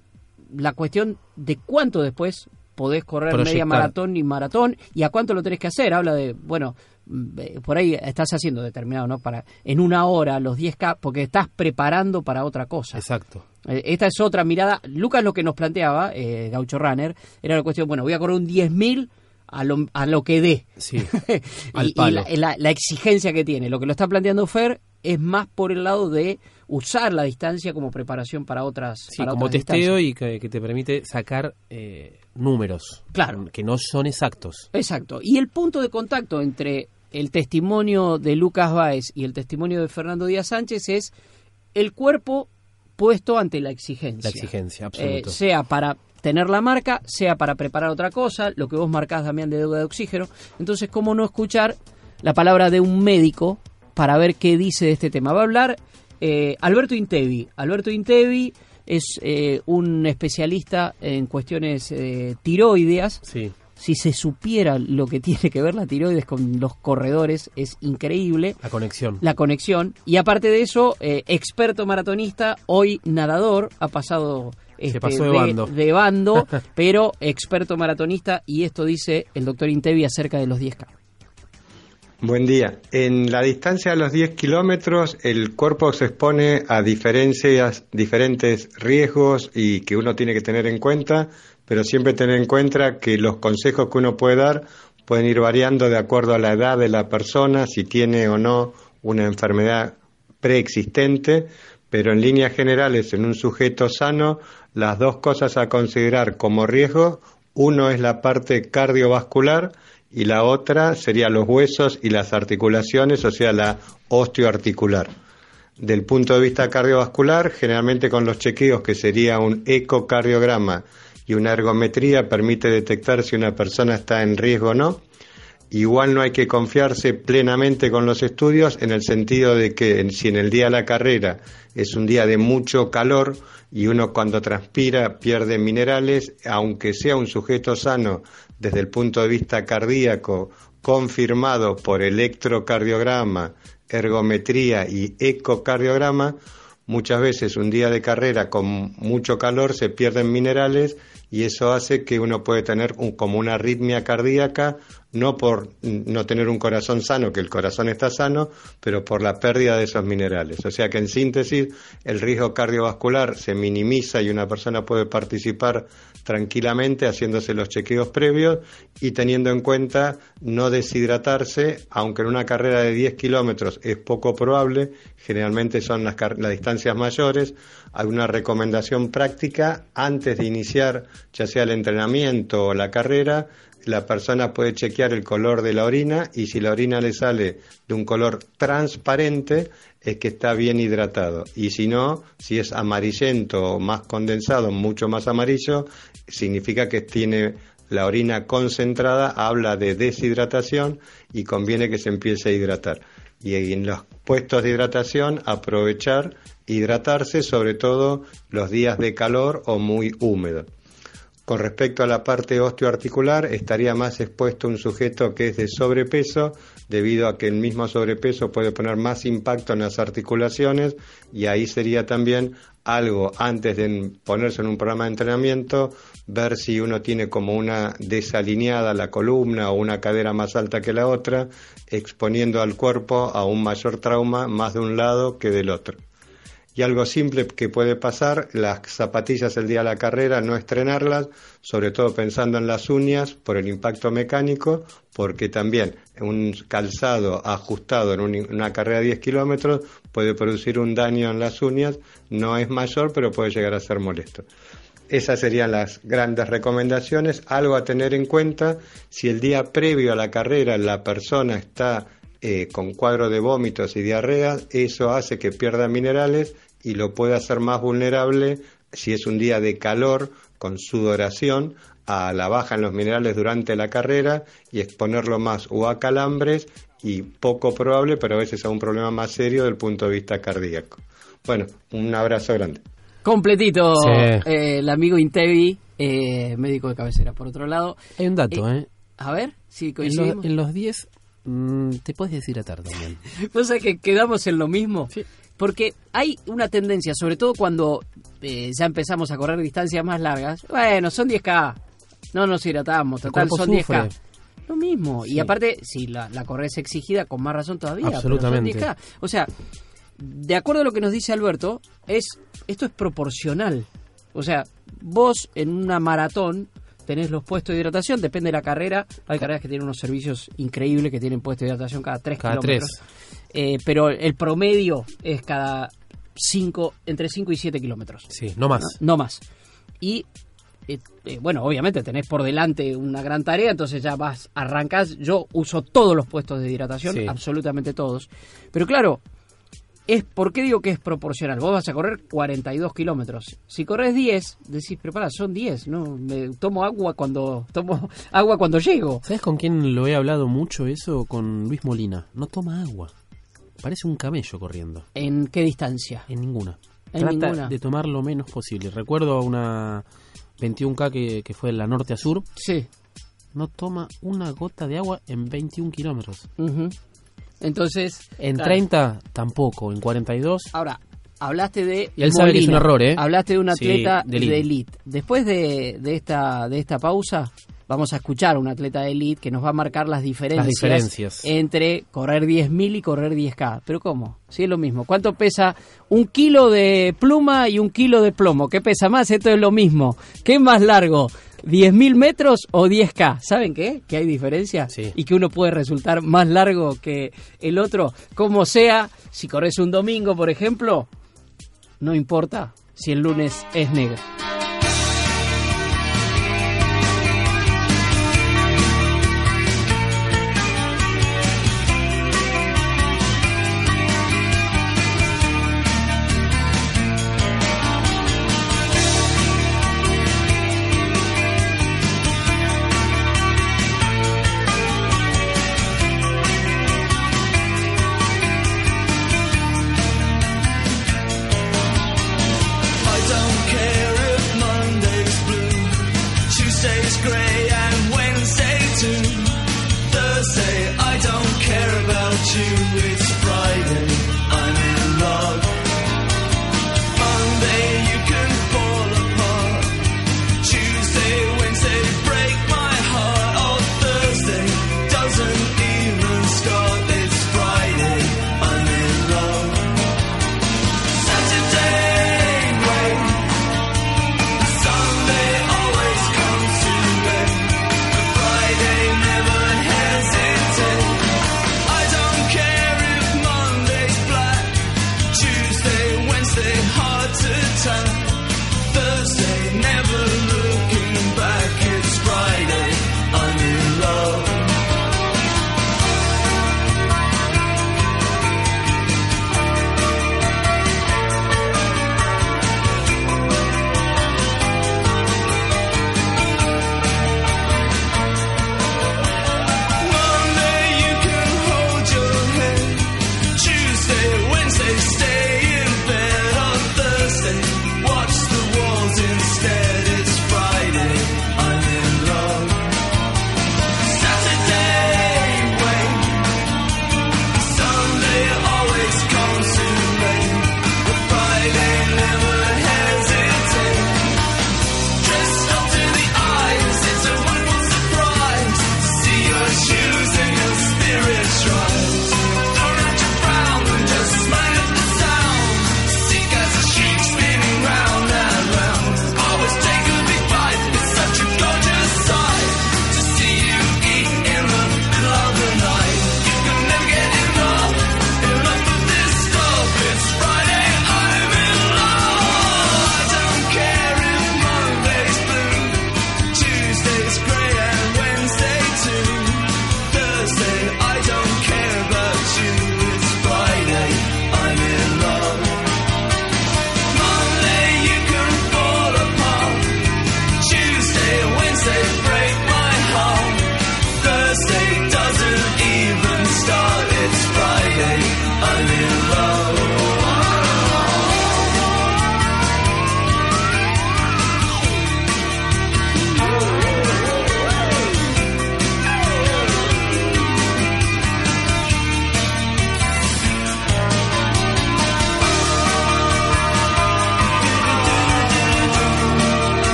[0.52, 5.42] la cuestión de cuánto después podés correr media maratón y maratón y a cuánto lo
[5.42, 5.94] tenés que hacer.
[5.94, 6.74] Habla de, bueno,
[7.06, 9.18] mm, eh, por ahí estás haciendo determinado, ¿no?
[9.18, 12.98] Para en una hora los 10K porque estás preparando para otra cosa.
[12.98, 13.44] Exacto.
[13.66, 14.80] Eh, Esta es otra mirada.
[14.84, 18.36] Lucas lo que nos planteaba, eh, Gaucho Runner, era la cuestión, bueno, voy a correr
[18.36, 19.08] un 10.000
[19.46, 20.66] a lo, a lo que dé.
[20.76, 20.98] Sí,
[21.74, 22.22] al y, y palo.
[22.22, 23.68] la, la- la exigencia que tiene.
[23.70, 27.74] Lo que lo está planteando Fer es más por el lado de usar la distancia
[27.74, 30.10] como preparación para otras Sí, para como otras testeo distancias.
[30.10, 33.02] y que, que te permite sacar eh, números.
[33.12, 33.46] Claro.
[33.52, 34.70] Que no son exactos.
[34.72, 35.20] Exacto.
[35.22, 39.88] Y el punto de contacto entre el testimonio de Lucas Báez y el testimonio de
[39.88, 41.12] Fernando Díaz Sánchez es
[41.74, 42.48] el cuerpo
[42.96, 44.30] puesto ante la exigencia.
[44.30, 45.30] La exigencia, Eh, absoluto.
[45.30, 49.50] sea para tener la marca, sea para preparar otra cosa, lo que vos marcás, Damián,
[49.50, 50.28] de deuda de oxígeno.
[50.58, 51.76] Entonces, ¿cómo no escuchar
[52.22, 53.58] la palabra de un médico
[53.94, 55.32] para ver qué dice de este tema?
[55.32, 55.76] Va a hablar
[56.20, 57.48] eh, Alberto Intevi.
[57.56, 58.54] Alberto Intevi
[58.86, 63.20] es eh, un especialista en cuestiones eh, tiroideas.
[63.22, 63.52] Sí.
[63.76, 68.54] Si se supiera lo que tiene que ver la tiroides con los corredores, es increíble
[68.62, 69.18] La conexión.
[69.20, 69.94] la conexión.
[70.04, 75.66] Y aparte de eso, eh, experto maratonista, hoy nadador, ha pasado este, pasó de bando.
[75.66, 78.42] de bando, pero experto maratonista.
[78.46, 80.86] Y esto dice el doctor Intevi acerca de los 10K.
[82.26, 82.80] Buen día.
[82.90, 89.50] En la distancia de los 10 kilómetros, el cuerpo se expone a diferencias, diferentes riesgos
[89.54, 91.28] y que uno tiene que tener en cuenta,
[91.66, 94.62] pero siempre tener en cuenta que los consejos que uno puede dar
[95.04, 98.72] pueden ir variando de acuerdo a la edad de la persona, si tiene o no
[99.02, 99.98] una enfermedad
[100.40, 101.48] preexistente,
[101.90, 104.38] pero en líneas generales, en un sujeto sano,
[104.72, 107.20] las dos cosas a considerar como riesgo,
[107.52, 109.72] uno es la parte cardiovascular,
[110.14, 115.08] y la otra sería los huesos y las articulaciones, o sea, la osteoarticular.
[115.76, 120.84] Del punto de vista cardiovascular, generalmente con los chequeos, que sería un ecocardiograma
[121.26, 125.00] y una ergometría, permite detectar si una persona está en riesgo o no.
[125.70, 130.28] Igual no hay que confiarse plenamente con los estudios en el sentido de que si
[130.28, 131.38] en el día de la carrera
[131.74, 133.36] es un día de mucho calor
[133.72, 138.22] y uno cuando transpira pierde minerales, aunque sea un sujeto sano
[138.58, 140.50] desde el punto de vista cardíaco,
[140.82, 143.54] confirmado por electrocardiograma,
[143.88, 146.36] ergometría y ecocardiograma,
[146.86, 150.96] muchas veces un día de carrera con mucho calor se pierden minerales
[151.30, 154.76] y eso hace que uno puede tener como una arritmia cardíaca,
[155.14, 158.50] no por no tener un corazón sano, que el corazón está sano,
[158.80, 160.64] pero por la pérdida de esos minerales.
[160.64, 161.68] O sea que en síntesis
[162.04, 165.86] el riesgo cardiovascular se minimiza y una persona puede participar
[166.24, 168.58] tranquilamente haciéndose los chequeos previos
[169.00, 174.34] y teniendo en cuenta no deshidratarse, aunque en una carrera de 10 kilómetros es poco
[174.34, 177.54] probable, generalmente son las, las distancias mayores,
[177.92, 183.48] hay una recomendación práctica antes de iniciar ya sea el entrenamiento o la carrera,
[183.86, 187.60] la persona puede chequear el color de la orina y si la orina le sale
[187.86, 189.70] de un color transparente
[190.00, 195.08] es que está bien hidratado y si no, si es amarillento o más condensado, mucho
[195.08, 195.86] más amarillo,
[196.28, 197.54] significa que tiene
[197.88, 201.00] la orina concentrada, habla de deshidratación
[201.32, 203.00] y conviene que se empiece a hidratar.
[203.42, 209.78] Y en los puestos de hidratación aprovechar hidratarse sobre todo los días de calor o
[209.78, 210.64] muy húmedo.
[211.44, 216.52] Con respecto a la parte osteoarticular, estaría más expuesto un sujeto que es de sobrepeso,
[216.88, 220.96] debido a que el mismo sobrepeso puede poner más impacto en las articulaciones
[221.34, 222.54] y ahí sería también
[222.84, 225.90] algo antes de ponerse en un programa de entrenamiento,
[226.26, 230.94] ver si uno tiene como una desalineada la columna o una cadera más alta que
[230.94, 231.48] la otra,
[231.88, 235.98] exponiendo al cuerpo a un mayor trauma más de un lado que del otro.
[236.76, 241.28] Y algo simple que puede pasar, las zapatillas el día de la carrera, no estrenarlas,
[241.60, 244.84] sobre todo pensando en las uñas por el impacto mecánico,
[245.14, 250.96] porque también un calzado ajustado en un- una carrera de 10 kilómetros puede producir un
[250.96, 251.98] daño en las uñas,
[252.30, 254.44] no es mayor, pero puede llegar a ser molesto.
[255.08, 257.42] Esas serían las grandes recomendaciones.
[257.46, 258.78] Algo a tener en cuenta,
[259.10, 262.06] si el día previo a la carrera la persona está
[262.46, 267.34] eh, con cuadro de vómitos y diarreas, eso hace que pierda minerales y lo puede
[267.34, 268.58] hacer más vulnerable
[268.92, 273.76] si es un día de calor con sudoración a la baja en los minerales durante
[273.76, 276.66] la carrera y exponerlo más o a calambres
[277.02, 280.12] y poco probable, pero a veces a un problema más serio desde el punto de
[280.16, 280.98] vista cardíaco.
[281.46, 282.82] Bueno, un abrazo grande.
[283.22, 284.10] Completito, Sí.
[284.44, 287.32] eh, el amigo Intevi, eh, médico de cabecera.
[287.32, 288.86] Por otro lado, Hay un dato, ¿eh?
[289.16, 290.44] a ver si coincidimos.
[290.44, 291.08] en los 10
[291.44, 293.18] mm, te puedes deshidratar también.
[293.54, 295.08] ¿Vos sabés que quedamos en lo mismo?
[295.56, 298.00] Porque hay una tendencia, sobre todo cuando
[298.42, 300.66] eh, ya empezamos a correr distancias más largas.
[300.68, 301.74] Bueno, son 10K.
[302.32, 303.78] No nos hidratamos, total, son 10K.
[303.78, 304.08] sufre.
[304.66, 305.24] Lo mismo.
[305.24, 305.34] Sí.
[305.34, 308.06] Y aparte, si la, la corres exigida, con más razón todavía.
[308.06, 308.80] pero son Absolutamente.
[308.80, 308.96] 10K.
[309.20, 309.46] O sea,
[310.18, 312.26] de acuerdo a lo que nos dice Alberto, es
[312.66, 313.84] esto es proporcional.
[314.32, 314.64] O sea,
[315.00, 316.68] vos en una maratón
[317.04, 319.06] tenés los puestos de hidratación, depende de la carrera.
[319.26, 322.58] Hay carreras que tienen unos servicios increíbles que tienen puestos de hidratación cada 3 Cada
[322.58, 322.90] kilómetros.
[323.52, 325.88] Eh, pero el promedio es cada
[326.34, 328.24] 5, entre 5 y 7 kilómetros.
[328.28, 328.82] Sí, no más.
[329.00, 329.40] No más.
[330.00, 330.26] Y
[330.88, 335.16] eh, eh, bueno, obviamente tenés por delante una gran tarea, entonces ya vas, arrancás.
[335.18, 337.26] Yo uso todos los puestos de hidratación, Sí.
[337.26, 338.28] absolutamente todos.
[338.70, 339.20] Pero claro,
[340.06, 341.58] es ¿por qué digo que es proporcional?
[341.60, 343.58] Vos vas a correr 42 kilómetros.
[343.66, 346.16] Si corres 10, decís, pero para, son 10, ¿no?
[346.16, 349.20] Me tomo agua cuando tomo agua cuando llego.
[349.24, 351.24] ¿Sabes con quién lo he hablado mucho eso?
[351.24, 352.26] Con Luis Molina.
[352.34, 353.10] No toma agua.
[353.82, 355.04] Parece un camello corriendo.
[355.14, 356.24] ¿En qué distancia?
[356.28, 356.78] En ninguna.
[357.12, 357.68] En Trata ninguna.
[357.68, 358.90] de tomar lo menos posible.
[358.90, 360.04] Recuerdo una
[360.60, 362.42] 21K que, que fue de la norte a sur.
[362.56, 362.86] Sí.
[363.54, 366.48] No toma una gota de agua en 21 kilómetros.
[366.58, 366.88] Ujú.
[367.64, 368.70] Entonces, En claro.
[368.70, 369.92] 30 tampoco.
[369.92, 371.00] En 42 Ahora,
[371.40, 372.10] hablaste de.
[372.16, 373.14] Y él sabe que es un error, ¿eh?
[373.18, 374.58] Hablaste de un atleta de de, elite.
[374.60, 374.92] elite.
[375.04, 377.50] Después de, de esta, de esta pausa,
[377.86, 380.66] vamos a escuchar a un atleta de elite que nos va a marcar las diferencias,
[380.66, 381.44] Las diferencias.
[381.44, 383.82] entre correr 10.000 y correr 10K.
[383.84, 384.38] ¿Pero cómo?
[384.48, 385.04] Sí, es lo mismo.
[385.04, 385.74] ¿Cuánto pesa
[386.08, 388.68] un kilo de pluma y un kilo de plomo?
[388.68, 389.30] ¿Qué pesa más?
[389.30, 390.16] Esto es lo mismo.
[390.44, 391.28] ¿Qué es más largo?
[391.64, 393.38] ¿10.000 metros o 10K?
[393.40, 394.02] ¿Saben qué?
[394.06, 395.12] Que hay diferencia Sí.
[395.14, 398.12] y que uno puede resultar más largo que el otro.
[398.34, 401.08] Como sea, si corres un domingo, por ejemplo,
[402.00, 404.16] no importa si el lunes es negro.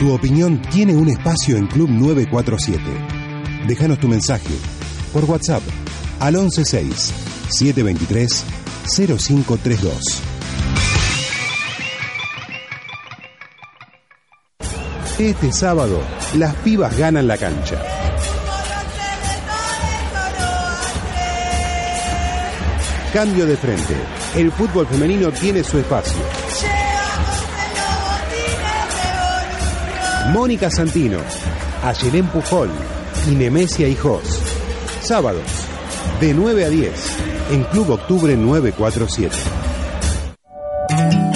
[0.00, 2.82] Tu opinión tiene un espacio en Club 947.
[3.66, 4.54] Déjanos tu mensaje
[5.12, 5.60] por WhatsApp
[6.20, 7.12] al 116
[7.50, 8.44] 723
[8.96, 10.22] 0532.
[15.18, 16.00] Este sábado,
[16.36, 17.82] las pibas ganan la cancha.
[23.12, 23.96] Cambio de frente.
[24.34, 26.39] El fútbol femenino tiene su espacio.
[30.32, 31.18] Mónica Santino,
[31.82, 32.70] Ayelén Pujol
[33.28, 34.22] y Nemesia Hijos.
[35.02, 35.42] Sábados,
[36.20, 36.92] de 9 a 10,
[37.50, 39.34] en Club Octubre 947.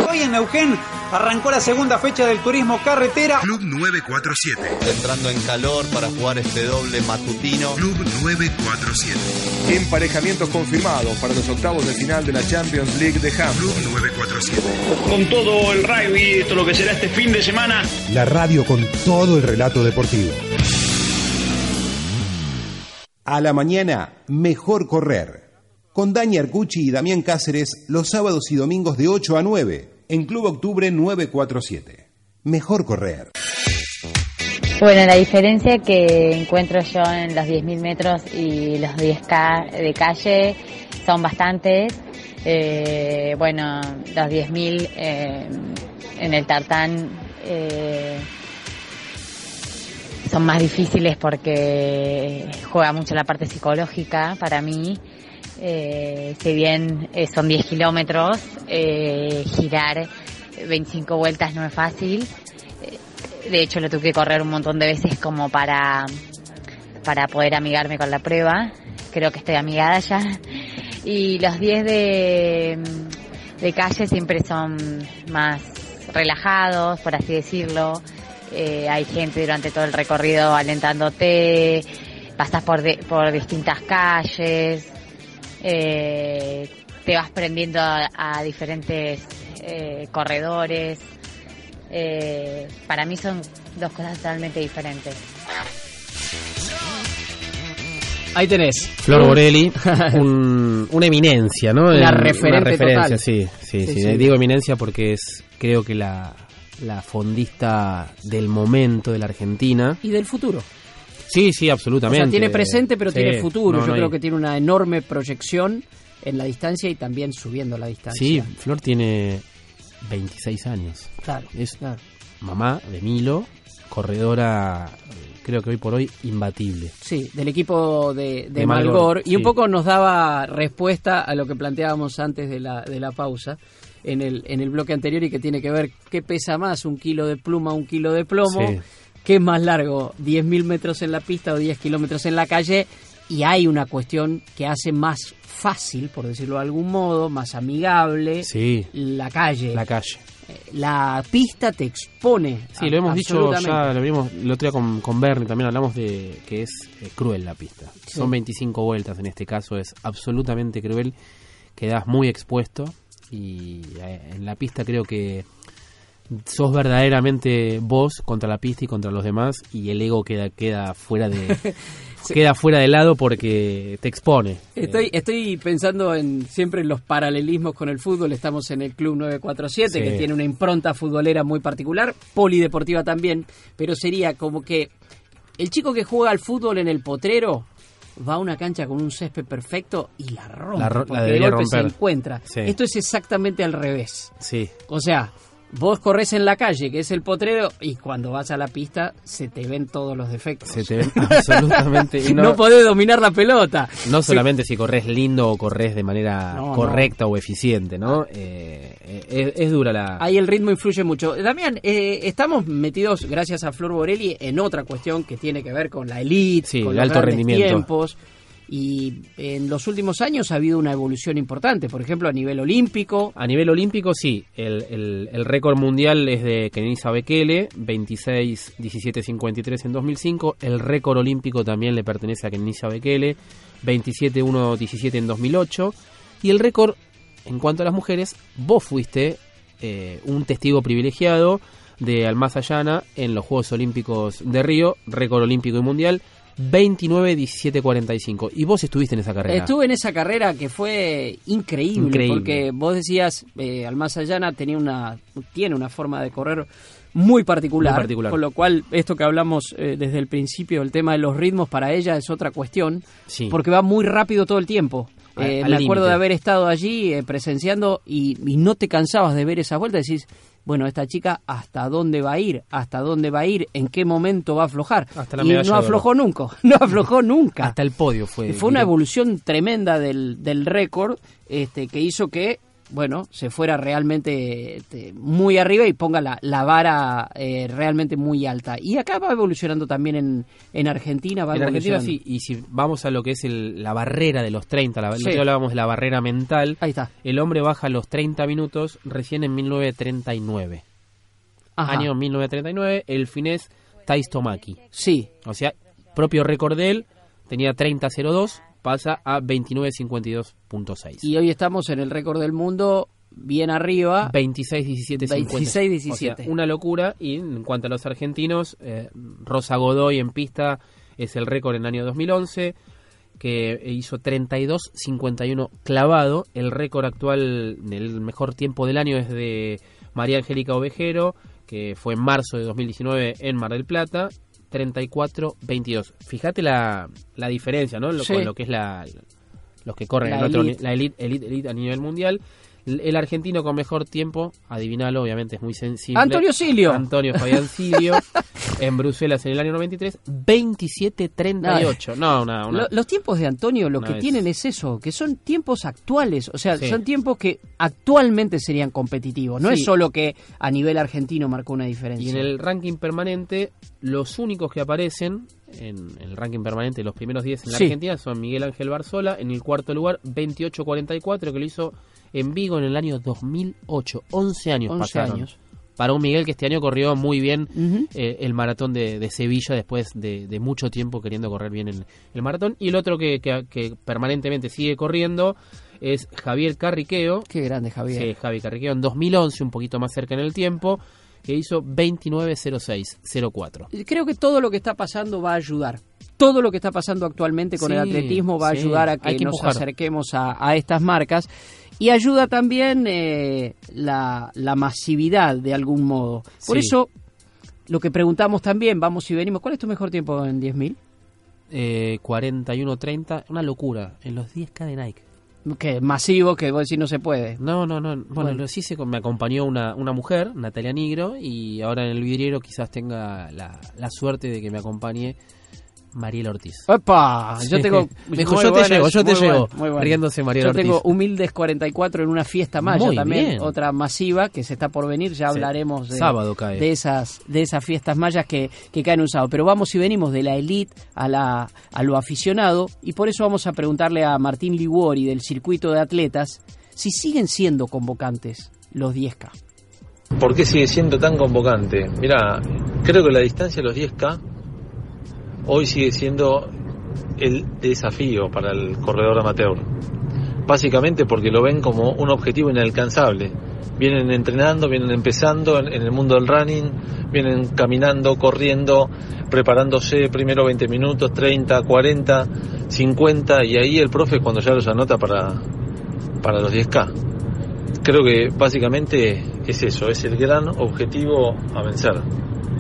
[0.10, 0.76] Hoy en Neuquén
[1.12, 3.40] arrancó la segunda fecha del turismo carretera.
[3.42, 4.92] Club 947.
[4.92, 7.74] Entrando en calor para jugar este doble matutino.
[7.76, 9.76] Club 947.
[9.76, 13.56] Emparejamientos confirmados para los octavos de final de la Champions League de Ham.
[13.56, 14.62] Club 947.
[15.10, 17.84] Con todo el rugby, todo lo que será este fin de semana.
[18.14, 20.32] La radio con todo el relato deportivo.
[23.26, 25.50] A la mañana, mejor correr.
[25.94, 30.26] Con Dani Arcucci y Damián Cáceres los sábados y domingos de 8 a 9 en
[30.26, 32.08] Club Octubre 947.
[32.44, 33.32] Mejor correr.
[34.82, 40.56] Bueno, la diferencia que encuentro yo en los 10.000 metros y los 10K de calle
[41.06, 41.94] son bastantes.
[42.44, 45.48] Eh, bueno, los 10.000 eh,
[46.20, 47.10] en el tartán
[47.44, 48.18] eh,
[50.32, 54.98] son más difíciles porque juega mucho la parte psicológica para mí.
[55.62, 60.08] Eh, si bien eh, son 10 kilómetros, eh, girar
[60.68, 62.26] 25 vueltas no es fácil.
[62.82, 66.06] Eh, De hecho, lo tuve que correr un montón de veces como para,
[67.04, 68.72] para poder amigarme con la prueba.
[69.12, 70.22] Creo que estoy amigada ya.
[71.04, 72.80] Y los 10 de,
[73.60, 74.78] de calle siempre son
[75.32, 75.62] más
[76.14, 78.02] relajados, por así decirlo.
[78.90, 81.82] Hay gente durante todo el recorrido alentándote,
[82.36, 84.88] pasas por, de- por distintas calles,
[85.64, 86.70] eh,
[87.06, 89.22] te vas prendiendo a, a diferentes
[89.62, 91.00] eh, corredores.
[91.92, 93.42] Eh, para mí son
[93.80, 95.16] dos cosas totalmente diferentes.
[98.36, 98.88] Ahí tenés.
[98.98, 99.72] Flor Borelli,
[100.14, 101.86] un- una eminencia, ¿no?
[101.90, 103.20] Una En- referente referencia, total.
[103.20, 104.02] Sí, sí, Sí, sí.
[104.04, 104.18] sí.
[104.18, 106.36] Digo eminencia porque es, creo que la,
[106.84, 109.98] la fondista del momento de la Argentina.
[110.04, 110.62] Y del futuro.
[111.32, 112.26] Sí, sí, O absolutamente.
[112.26, 113.78] sea, tiene presente, pero Sí, tiene futuro.
[113.78, 115.84] no, Yo no creo hay- que tiene una enorme proyección
[116.26, 118.26] en la distancia y también subiendo la distancia.
[118.28, 119.40] Sí, Flor tiene
[120.10, 121.08] 26 años.
[121.24, 122.02] Claro, Es claro.
[122.42, 123.46] mamá de Milo,
[123.90, 126.92] corredora, eh, creo que hoy por hoy, imbatible.
[127.02, 129.22] Sí, del equipo de, de De Malgor, Malgor.
[129.26, 133.12] Y un poco nos daba respuesta a lo que planteábamos antes de la, de la
[133.12, 133.58] pausa
[134.04, 136.98] en el, en el bloque anterior y que tiene que ver qué pesa más, un
[136.98, 138.68] kilo de pluma, un kilo de plomo.
[138.68, 138.80] Sí.
[139.24, 142.88] ¿Qué es más largo, 10.000 metros en la pista o 10 kilómetros en la calle?
[143.30, 148.44] Y hay una cuestión que hace más fácil, por decirlo de algún modo, más amigable,
[148.44, 149.76] Sí, la calle.
[149.76, 150.18] la calle.
[150.74, 152.62] La pista te expone.
[152.74, 155.94] Sí, lo hemos dicho ya, lo vimos el otro día con, con Bernie, también hablamos
[155.94, 157.86] de que es eh, cruel la pista.
[158.08, 158.18] Sí.
[158.18, 161.14] Son 25 vueltas en este caso, es absolutamente cruel,
[161.76, 162.86] quedas muy expuesto
[163.30, 165.46] y eh, en la pista creo que
[166.46, 170.94] sos verdaderamente vos contra la pista y contra los demás y el ego queda queda
[170.94, 171.58] fuera de
[172.34, 174.58] queda fuera de lado porque te expone.
[174.76, 178.32] Estoy, estoy pensando en siempre en los paralelismos con el fútbol.
[178.34, 180.02] Estamos en el Club 947, Sí.
[180.04, 184.90] que tiene una impronta futbolera muy particular, polideportiva también, pero sería como que
[185.58, 187.66] el chico que juega al fútbol en el potrero
[188.28, 190.80] va a una cancha con un césped perfecto y la rompe.
[190.80, 192.42] La ro- la de golpe se encuentra.
[192.44, 192.60] Sí.
[192.62, 194.32] Esto es exactamente al revés.
[194.40, 194.70] Sí.
[194.90, 195.32] O sea,
[195.74, 199.14] vos corres en la calle, que es el potrero, y cuando vas a la pista
[199.24, 200.70] se te ven todos los defectos.
[200.70, 202.20] Se te ven absolutamente.
[202.20, 203.88] y no, podés dominar la pelota.
[204.10, 208.26] No solamente si corres lindo o corres de manera No, correcta o eficiente, ¿no?
[208.30, 210.18] Eh, eh, es, es dura la...
[210.20, 211.36] Ahí el ritmo influye mucho.
[211.36, 215.90] Damián, eh, estamos metidos, gracias a Flor Borelli, en otra cuestión que tiene que ver
[215.90, 217.68] con la elite, Sí, con el los alto rendimiento.
[217.68, 218.18] tiempos.
[218.72, 223.34] Y en los últimos años ha habido una evolución importante, por ejemplo, a nivel olímpico.
[223.36, 224.46] A nivel olímpico, sí.
[224.56, 230.58] El, récord mundial es de Kenenisa Bekele, 26 17 53 en 2005.
[230.62, 233.36] El récord olímpico también le pertenece a Kenenisa Bekele,
[233.82, 235.94] 27 1 17 en 2008.
[236.44, 236.94] Y el récord,
[237.46, 239.38] en cuanto a las mujeres, vos fuiste
[239.82, 241.60] eh, un testigo privilegiado
[242.00, 246.22] de Almaza Llana en los Juegos Olímpicos de Río, récord olímpico y mundial,
[246.62, 248.52] 29 17 45.
[248.56, 249.56] Y vos estuviste en esa carrera.
[249.56, 252.36] Estuve en esa carrera que fue increíble, Increíble.
[252.36, 255.18] porque vos decías, eh, Almaza Llana tenía una,
[255.54, 256.68] tiene una forma de correr
[257.14, 258.30] muy particular, Muy particular.
[258.32, 261.70] con lo cual esto que hablamos eh, desde el principio, el tema de los ritmos
[261.70, 263.48] para ella es otra cuestión, Sí.
[263.50, 265.10] porque va muy rápido todo el tiempo.
[265.38, 269.46] Eh, me acuerdo de haber estado allí eh, presenciando y, y no te cansabas de
[269.46, 270.28] ver esas vueltas, decís,
[270.70, 274.06] bueno, esta chica hasta dónde va a ir, hasta dónde va a ir, en qué
[274.06, 275.08] momento va a aflojar.
[275.16, 277.66] Hasta la y no aflojó nunca, no aflojó nunca.
[277.66, 278.54] Hasta el podio fue.
[278.54, 281.18] Fue una evolución tremenda del, del récord
[281.48, 282.60] este, que hizo que,
[282.92, 288.46] bueno, se fuera realmente este, muy arriba y ponga la, la vara eh, realmente muy
[288.46, 288.78] alta.
[288.82, 291.46] Y acá va evolucionando también en, en Argentina.
[291.46, 294.52] Va En Argentina sí, y si vamos a lo que es el- la barrera de
[294.52, 295.22] los 30, la, Sí.
[295.24, 297.10] otro día hablábamos de la barrera mental, Ahí está.
[297.24, 300.84] el hombre baja a los 30 minutos recién en 1939.
[301.76, 301.94] Ajá.
[301.94, 303.70] Año 1939, el finés
[304.06, 304.78] Thais Tomaki.
[304.90, 305.30] Sí.
[305.46, 305.74] O sea,
[306.16, 307.06] propio récord de él,
[307.48, 311.24] tenía 30.02, pasa a 29.52.6.
[311.24, 314.30] Y hoy estamos en el récord del mundo bien arriba.
[314.34, 315.54] 26, 17, 50.
[315.54, 316.34] 26, 17.
[316.34, 317.16] O sea, una locura.
[317.20, 319.10] Y en cuanto a los argentinos, eh,
[319.44, 320.80] Rosa Godoy en pista
[321.18, 322.76] es el récord en el año 2011,
[323.38, 326.46] que hizo 32, 51 clavado.
[326.54, 329.80] El récord actual, el mejor tiempo del año es de
[330.14, 334.30] María Angélica Ovejero, que fue en marzo de 2019 en Mar del Plata.
[334.72, 336.14] 34-22.
[336.26, 338.12] Fíjate la, la diferencia, ¿no?
[338.12, 338.34] Lo, Sí.
[338.34, 339.06] Con lo que es la,
[339.86, 340.84] los que corren La en otro, elite.
[340.84, 342.42] la elite, elite, elite a nivel mundial.
[342.86, 346.20] El argentino con mejor tiempo, adivinalo, obviamente es muy sensible.
[346.22, 346.92] Antonio Silio.
[346.94, 348.16] Antonio Fabián Silio,
[348.80, 352.16] en Bruselas en el año 93, 27-38.
[352.16, 354.22] No, una, una- Lo- los tiempos de Antonio lo que vez.
[354.22, 356.90] tienen es eso, que son tiempos actuales, o sea, Sí.
[356.90, 359.76] son tiempos que actualmente serían competitivos, no Sí.
[359.76, 362.26] es solo que a nivel argentino marcó una diferencia.
[362.28, 363.72] Y en el ranking permanente,
[364.02, 367.84] los únicos que aparecen en el ranking permanente, los primeros 10 en la Sí.
[367.86, 371.94] Argentina, son Miguel Ángel Barzola, en el cuarto lugar, 28-44, que lo hizo
[372.34, 374.24] en Vigo en el año 2008.
[374.32, 375.36] 11 años 11 pasaron.
[375.36, 375.58] años.
[375.96, 377.68] Para un Miguel que este año corrió muy bien
[378.16, 382.06] eh, el maratón de, de Sevilla después de, de mucho tiempo queriendo correr bien el,
[382.34, 382.78] el maratón.
[382.80, 385.58] Y el otro que, que- que permanentemente sigue corriendo
[386.00, 387.44] es Javier Carriqueo.
[387.50, 388.22] Qué grande Javier.
[388.22, 391.02] Sí, Javi Carriqueo en 2011, un poquito más cerca en el tiempo,
[391.50, 394.06] que hizo 29.06.04.
[394.06, 396.00] Creo que todo lo que está pasando va a ayudar.
[396.38, 399.18] Todo lo que está pasando actualmente con Sí, el atletismo va a sí, ayudar a
[399.18, 399.70] que, que nos empujar.
[399.72, 401.50] acerquemos a, a estas marcas.
[401.98, 406.44] Y ayuda también eh, la, la masividad de algún modo.
[406.68, 406.86] Por Sí.
[406.88, 407.10] eso,
[407.88, 410.96] lo que preguntamos también, vamos y venimos, ¿cuál es tu mejor tiempo en 10.000?
[411.72, 415.22] Eh, 41.30, una locura, en los 10K de Nike.
[415.78, 417.58] Que masivo, que vos decís no se puede.
[417.60, 418.16] No, no, no.
[418.16, 418.54] Bueno, Bueno.
[418.54, 422.60] lo sí se, me acompañó una, una mujer, Natalia Nigro, y ahora en el vidriero
[422.60, 425.36] quizás tenga la, la suerte de que me acompañe
[426.14, 426.76] Mariela Ortiz.
[426.88, 427.60] ¡Epa!
[427.70, 428.08] Yo tengo.
[428.30, 429.60] Me dijo, yo te llevo, yo te muy llevo.
[429.60, 430.04] bueno, muy bueno.
[430.04, 430.84] Riéndose Mariela Yo Ortiz.
[430.84, 433.62] tengo Humildes 44 en una fiesta maya Muy también, bien.
[433.62, 435.34] otra masiva que se está por venir.
[435.34, 435.56] Ya Sí.
[435.56, 436.80] hablaremos de, Sábado cae.
[436.80, 439.50] de esas de esas fiestas mayas que, que caen un sábado.
[439.50, 443.44] Pero vamos y venimos de la elite a, la, a lo aficionado y por eso
[443.44, 446.62] vamos a preguntarle a Martín Liguori del circuito de atletas
[446.96, 449.50] si siguen siendo convocantes los 10K.
[450.40, 452.08] ¿Por qué sigue siendo tan convocante?
[452.20, 452.62] Mira,
[453.04, 454.40] creo que la distancia de los 10K
[455.66, 456.70] hoy sigue siendo
[457.38, 459.78] el desafío para el corredor amateur.
[460.68, 463.52] Básicamente porque lo ven como un objetivo inalcanzable.
[463.98, 466.92] Vienen entrenando, vienen empezando en, el mundo del running,
[467.32, 469.10] vienen caminando, corriendo,
[469.50, 472.48] preparándose primero 20 minutos, 30, 40,
[472.88, 475.54] 50 y ahí el profe cuando ya los anota para,
[476.42, 477.14] para los 10K.
[478.04, 482.14] Creo que básicamente es eso, es el gran objetivo a vencer,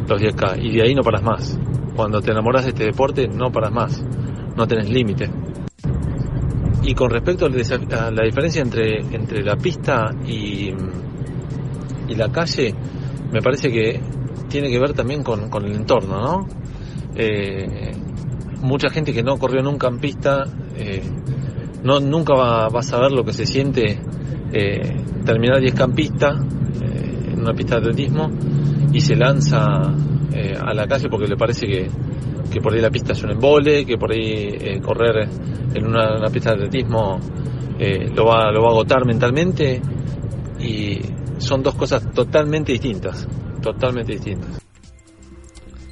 [0.07, 1.59] los 10K, y de ahí no paras más.
[1.99, 4.01] Cuando te enamoras de este deporte, no paras más.
[4.55, 5.29] no tenés límite.
[6.81, 7.49] Y con respecto a
[8.09, 10.69] la diferencia entre, entre la pista y,
[12.07, 12.73] y la calle,
[13.33, 13.99] me parece que
[14.47, 16.47] tiene que ver también con, con el entorno, ¿no?
[17.15, 17.91] Eh,
[18.61, 20.45] mucha gente que no corrió nunca en pista,
[20.77, 21.03] eh,
[21.83, 23.99] no, nunca va, va a saber lo que se siente
[24.53, 26.29] eh, terminar 10 campista
[26.81, 28.31] eh, en una pista de atletismo
[28.91, 29.93] y se lanza
[30.33, 31.87] eh, a la calle porque le parece que,
[32.51, 35.27] que por ahí la pista es un embole, que por ahí eh, correr
[35.73, 37.19] en una, una pista de atletismo
[37.79, 39.81] eh, lo, va, lo va a agotar mentalmente
[40.59, 40.99] y
[41.37, 43.27] son dos cosas totalmente distintas,
[43.61, 44.59] totalmente distintas.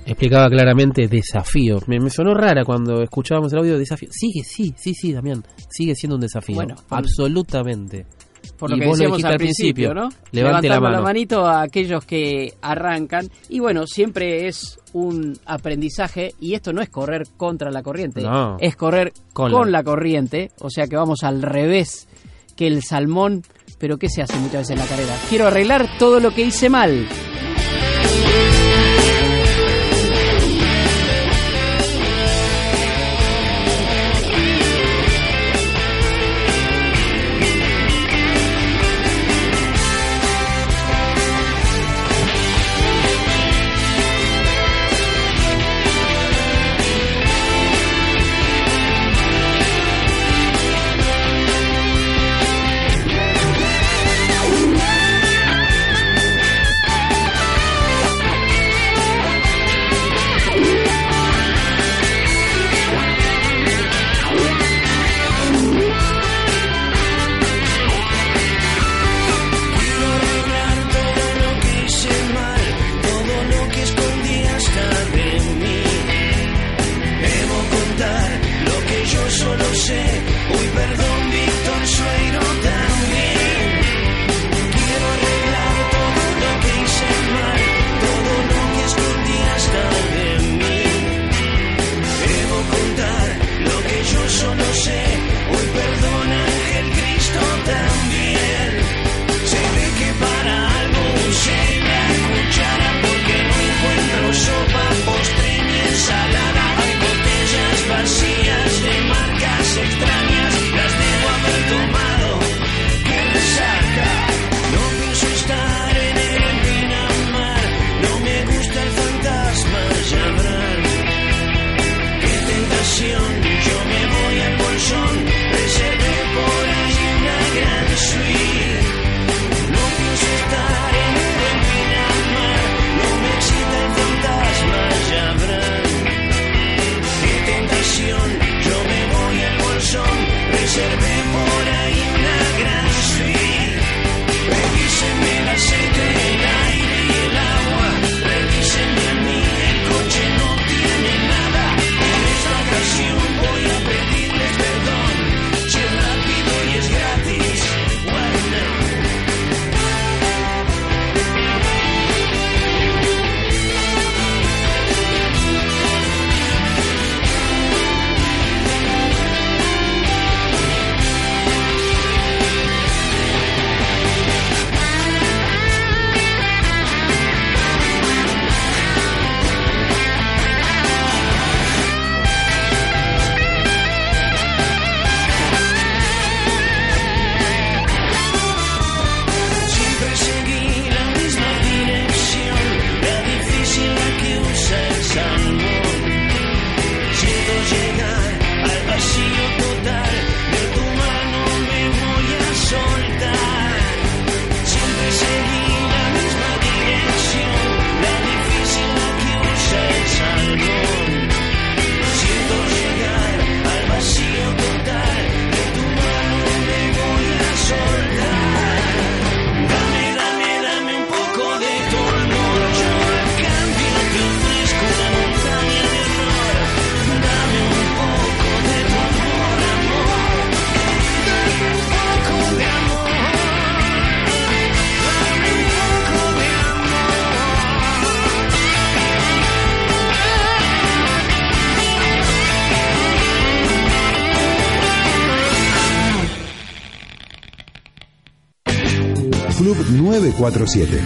[0.06, 1.80] Explicaba claramente desafío.
[1.88, 4.08] Me, me sonó rara cuando escuchábamos el audio de desafío.
[4.10, 5.44] Sigue, sí, sí, sí, Damián.
[5.70, 6.56] Sigue siendo un desafío.
[6.56, 8.06] Bueno, absolutamente.
[8.58, 10.10] Por lo Y que vos lo decíamos dijiste al principio, ¿no?
[10.32, 11.02] Levante la mano.
[11.04, 13.30] manito a aquellos que arrancan.
[13.50, 16.34] Y bueno, siempre es un aprendizaje.
[16.40, 18.22] Y esto no es correr contra la corriente.
[18.22, 18.58] No.
[18.60, 19.84] Es correr Con con, la- la...
[19.84, 20.52] corriente.
[20.60, 22.08] O sea que vamos al revés
[22.56, 23.44] que el salmón.
[23.80, 25.14] Pero ¿qué se hace muchas veces en la carrera?
[25.30, 27.06] Quiero arreglar todo lo que hice mal.
[250.20, 251.00] 947.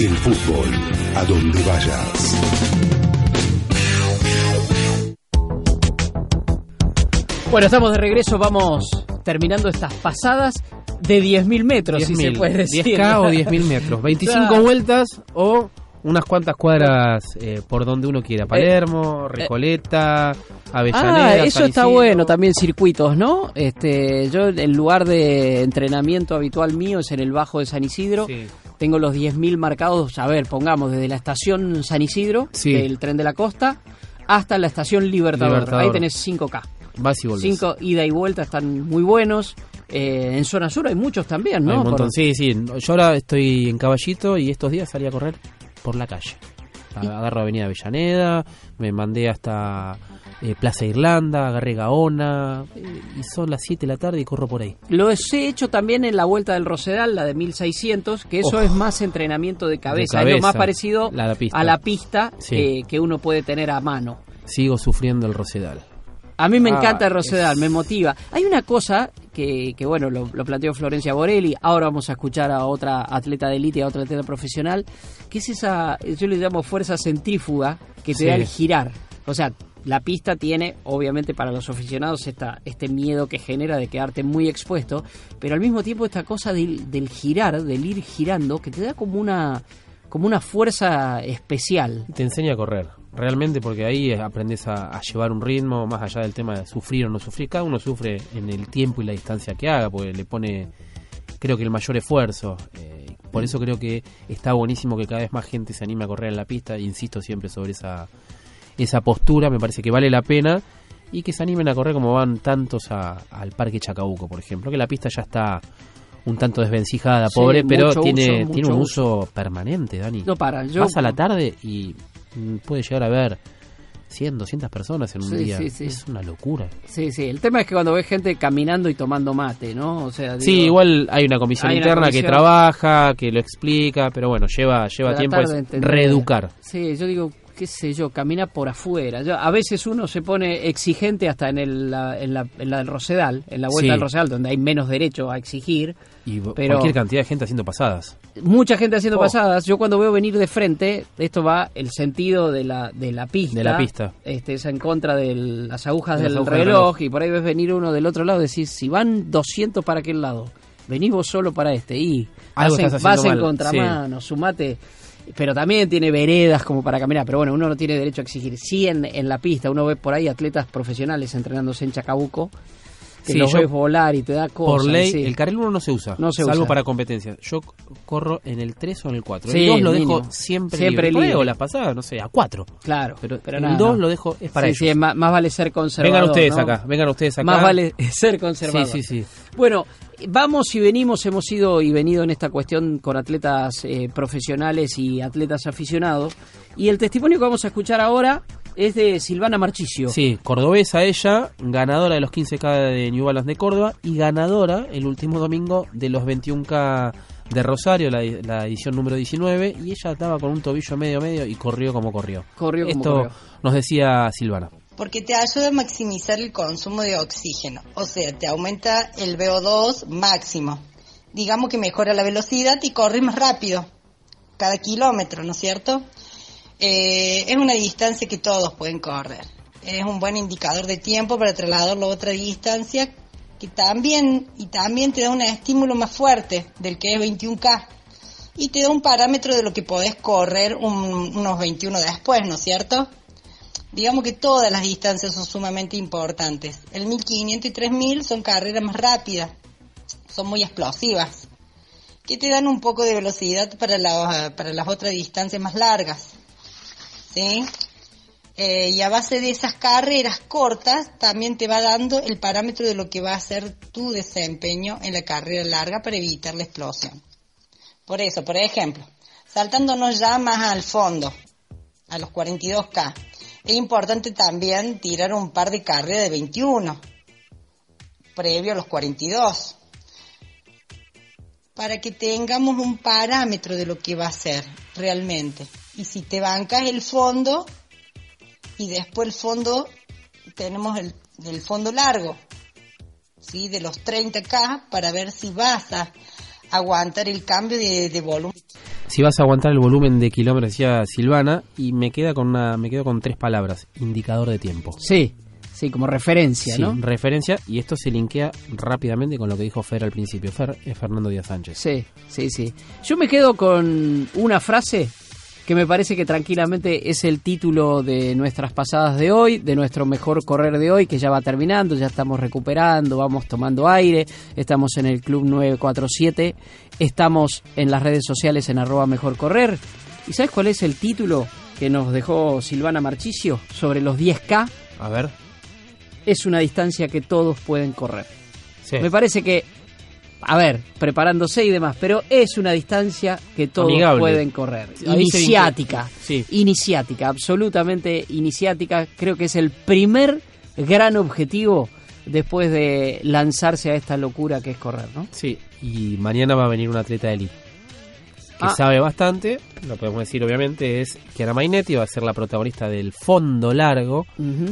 [0.00, 0.66] El fútbol,
[1.14, 2.34] a donde vayas.
[7.52, 8.84] Bueno, estamos de regreso, vamos
[9.24, 10.54] terminando estas pasadas
[11.00, 12.84] de 10.000 metros, si se 10.000, puede decir.
[12.84, 14.02] 10K o 10.000 metros.
[14.02, 14.62] 25 Claro.
[14.62, 15.70] vueltas o
[16.04, 18.46] unas cuantas cuadras eh, por donde uno quiera.
[18.46, 20.32] Palermo, Recoleta,
[20.72, 21.26] Avellaneda.
[21.26, 23.50] Ah, eso San está bueno, también circuitos, ¿no?
[23.54, 28.26] Este, yo el lugar de entrenamiento habitual mío es en el Bajo de San Isidro.
[28.78, 32.72] Tengo los 10.000 marcados, a ver, pongamos desde la estación San Isidro, Sí.
[32.72, 33.80] del tren de la costa,
[34.28, 35.54] hasta la estación Libertador.
[35.54, 35.84] Libertador.
[35.84, 36.62] Ahí tenés 5K.
[36.98, 37.42] Vas y volvés.
[37.42, 39.56] 5 ida y vuelta están muy buenos.
[39.88, 41.70] Eh, en zona sur hay muchos también, ¿no?
[41.72, 42.06] Hay un montón.
[42.08, 42.54] Por- Sí, sí.
[42.78, 45.34] Yo ahora estoy en Caballito y estos días salí a correr
[45.82, 46.36] por la calle.
[46.96, 48.44] Agarro Avenida Avellaneda,
[48.78, 49.96] me mandé hasta
[50.42, 54.48] eh, Plaza Irlanda, agarré Gaona, eh, y son las 7 de la tarde y corro
[54.48, 54.76] por ahí.
[54.88, 58.60] Lo he hecho también en la Vuelta del Rosedal, la de 1600, que eso Oh.
[58.60, 61.56] es más entrenamiento de cabeza, De es lo más parecido La- la pista.
[61.58, 62.56] a la pista Sí.
[62.56, 64.18] eh, que uno puede tener a mano.
[64.44, 65.84] Sigo sufriendo el Rosedal.
[66.38, 68.14] A mí me Ah, encanta Rosedal, es- me motiva.
[68.32, 72.50] Hay una cosa que, que bueno, lo, lo planteó Florencia Borelli, ahora vamos a escuchar
[72.50, 74.84] a otra atleta de élite, a otra atleta profesional,
[75.28, 78.26] que es esa, yo le llamo fuerza centrífuga, que te Sí.
[78.26, 78.92] da el girar.
[79.26, 79.52] O sea,
[79.84, 84.48] la pista tiene, obviamente para los aficionados, esta, este miedo que genera de quedarte muy
[84.48, 85.04] expuesto,
[85.38, 88.94] pero al mismo tiempo esta cosa del, del girar, del ir girando, que te da
[88.94, 89.62] como una,
[90.08, 92.06] como una fuerza especial.
[92.14, 96.22] Te enseña a correr, realmente, porque ahí aprendes a, a llevar un ritmo, más allá
[96.22, 97.48] del tema de sufrir o no sufrir.
[97.48, 100.68] Cada uno sufre en el tiempo y la distancia que haga, porque le pone,
[101.38, 102.56] creo que el mayor esfuerzo.
[102.74, 106.08] Eh, por eso creo que está buenísimo que cada vez más gente se anime a
[106.08, 106.78] correr en la pista.
[106.78, 108.08] Insisto siempre sobre esa,
[108.76, 110.60] esa postura, me parece que vale la pena.
[111.10, 114.70] Y que se animen a correr como van tantos a- al Parque Chacabuco, por ejemplo,
[114.70, 115.58] que la pista ya está
[116.26, 120.22] un tanto desvencijada, Sí, pobre, pero tiene, uso, tiene un uso permanente, Dani.
[120.26, 121.94] No para, yo- Vas a la tarde y
[122.64, 123.38] puede llegar a ver
[124.08, 125.58] 100, 200 personas en un Sí, día.
[125.58, 125.84] sí, sí.
[125.84, 126.66] Es una locura.
[126.86, 130.04] Sí, sí, el tema es que cuando ves gente caminando y tomando mate, ¿no?
[130.06, 134.10] O sea, sí, igual hay una comisión hay una interna que trabaja, que lo explica,
[134.10, 136.48] pero bueno, lleva, lleva Tratar tiempo es reeducar.
[136.60, 139.22] Sí, yo digo, qué sé yo, camina por afuera.
[139.22, 142.78] Yo, a veces uno se pone exigente hasta en, el, la, en, la, en la
[142.78, 143.90] del Rosedal, en la vuelta Sí.
[143.90, 145.96] del Rosedal, donde hay menos derecho a exigir.
[146.24, 148.16] Y Pero- cualquier cantidad de gente haciendo pasadas.
[148.42, 149.22] Mucha gente haciendo Oh.
[149.22, 149.64] pasadas.
[149.64, 153.56] Yo cuando veo venir de frente, esto va el sentido de la, de la pista.
[153.58, 154.12] De la pista.
[154.24, 157.42] Este, es en contra de las agujas De las del reloj, y por ahí ves
[157.42, 160.46] venir uno del otro lado y decís, si van 200 para aquel lado,
[160.86, 164.78] venís vos solo para este y Algo vas en, vas en contramano, sumate.
[165.36, 168.56] Pero también tiene veredas como para caminar, pero bueno, uno no tiene derecho a exigir.
[168.56, 172.50] Sí en, en la pista, uno ve por ahí atletas profesionales entrenándose en Chacabuco,
[173.32, 174.82] que Sí, yo- ves volar y te da cosas.
[174.84, 175.24] Por ley, sí.
[175.24, 176.68] el carril 1 no se usa, No se salvo usa.
[176.68, 177.38] para competencias.
[177.40, 177.60] Yo
[178.04, 179.50] corro en el 3 o en el 4.
[179.52, 181.28] Sí, el 2 lo dejo siempre, Siempre libre.
[181.28, 181.44] Libre.
[181.44, 182.66] las pasadas, no sé, a 4.
[182.82, 183.96] Claro, pero, pero el nada, 2 no.
[184.02, 184.78] lo dejo, es para ellos.
[184.78, 186.12] sí, más, más vale ser conservador.
[186.20, 186.62] Vengan ustedes ¿no?
[186.62, 187.44] acá, vengan ustedes acá.
[187.44, 188.88] Más vale ser conservador.
[188.88, 189.26] Sí, sí, sí.
[189.56, 189.86] Bueno,
[190.28, 195.20] vamos y venimos, hemos ido y venido en esta cuestión con atletas eh, profesionales y
[195.20, 196.34] atletas aficionados.
[196.76, 198.42] Y el testimonio que vamos a escuchar ahora
[198.78, 200.08] es de Silvana Marchicio.
[200.08, 205.04] Sí, cordobesa ella, ganadora de los 15K de New Balance de Córdoba y ganadora el
[205.04, 207.12] último domingo de los 21K
[207.50, 211.44] de Rosario, la, la edición número 19, y ella estaba con un tobillo medio medio
[211.44, 212.44] y corrió como corrió.
[212.54, 213.32] Corrió como Esto corrió.
[213.64, 214.70] nos decía Silvana.
[214.96, 220.06] Porque te ayuda a maximizar el consumo de oxígeno, o sea, te aumenta el VO2
[220.06, 220.78] máximo.
[221.32, 223.86] Digamos que mejora la velocidad y corre más rápido,
[224.56, 226.02] cada kilómetro, ¿no es cierto?
[226.78, 229.44] Eh, es una distancia que todos pueden correr.
[229.82, 233.12] Es un buen indicador de tiempo para trasladarlo a otra distancia
[233.58, 237.86] que también, y también te da un estímulo más fuerte del que es 21K.
[238.56, 242.54] Y te da un parámetro de lo que podés correr un- unos 21 después, ¿no
[242.54, 243.08] es cierto?
[243.90, 246.78] Digamos que todas las distancias son sumamente importantes.
[246.92, 249.50] El 1500 y 3000 son carreras más rápidas,
[250.32, 251.48] son muy explosivas,
[252.24, 256.28] que te dan un poco de velocidad para, la- para las otras distancias más largas.
[257.38, 257.64] ¿Sí?
[258.56, 262.96] Eh, y a base de esas carreras cortas también te va dando el parámetro de
[262.96, 267.22] lo que va a ser tu desempeño en la carrera larga para evitar la explosión.
[268.04, 269.08] Por eso, por ejemplo,
[269.46, 271.32] saltándonos ya más al fondo,
[272.08, 273.14] a los 42K,
[273.62, 277.00] es importante también tirar un par de carreras de 21,
[278.34, 279.76] previo a los 42,
[281.74, 284.64] para que tengamos un parámetro de lo que va a ser
[284.96, 285.64] realmente.
[285.98, 287.66] Y si te bancas el fondo,
[288.78, 289.88] y después el fondo,
[290.54, 291.12] tenemos el,
[291.44, 292.36] el fondo largo,
[293.40, 293.68] ¿sí?
[293.68, 296.12] de los 30K, para ver si vas a
[296.70, 298.54] aguantar el cambio de, de volumen.
[299.08, 302.76] Si vas a aguantar el volumen de kilómetros, decía Silvana, y me queda con una,
[302.76, 304.96] me quedo con tres palabras, indicador de tiempo.
[304.98, 305.34] Sí,
[305.74, 306.96] Sí, como referencia, Sí, ¿no?
[306.98, 310.50] referencia, y esto se linkea rápidamente con lo que dijo Fer al principio.
[310.50, 311.78] Fer es Fernando Díaz Sánchez.
[311.78, 312.74] Sí, sí, sí.
[313.04, 315.08] Yo me quedo con una frase
[315.68, 320.06] que me parece que tranquilamente es el título de nuestras pasadas de hoy, de nuestro
[320.06, 324.24] mejor correr de hoy, que ya va terminando, ya estamos recuperando, vamos tomando aire,
[324.56, 326.54] estamos en el Club 947,
[326.98, 329.78] estamos en las redes sociales en arroba mejor correr.
[330.26, 331.46] ¿Y sabes cuál es el título
[331.78, 334.70] que nos dejó Silvana Marchicio sobre los 10K?
[335.00, 335.28] A ver.
[336.24, 338.24] Es una distancia que todos pueden correr.
[338.84, 338.96] Sí.
[339.00, 339.64] Me parece que,
[340.40, 344.20] a ver, preparándose y demás, pero es una distancia que todos Amigable.
[344.20, 344.88] pueden correr.
[345.04, 346.08] Iniciática.
[346.22, 346.44] Sí.
[346.50, 349.06] Iniciática, absolutamente iniciática.
[349.16, 350.40] Creo que es el primer
[350.76, 351.88] gran objetivo
[352.26, 355.26] después de lanzarse a esta locura que es correr, ¿no?
[355.30, 357.67] Sí, y mañana va a venir un atleta de elite
[358.58, 358.74] que Ah.
[358.76, 363.12] sabe bastante, lo podemos decir obviamente, es Chiara Mainetti, va a ser la protagonista del
[363.12, 364.26] fondo largo.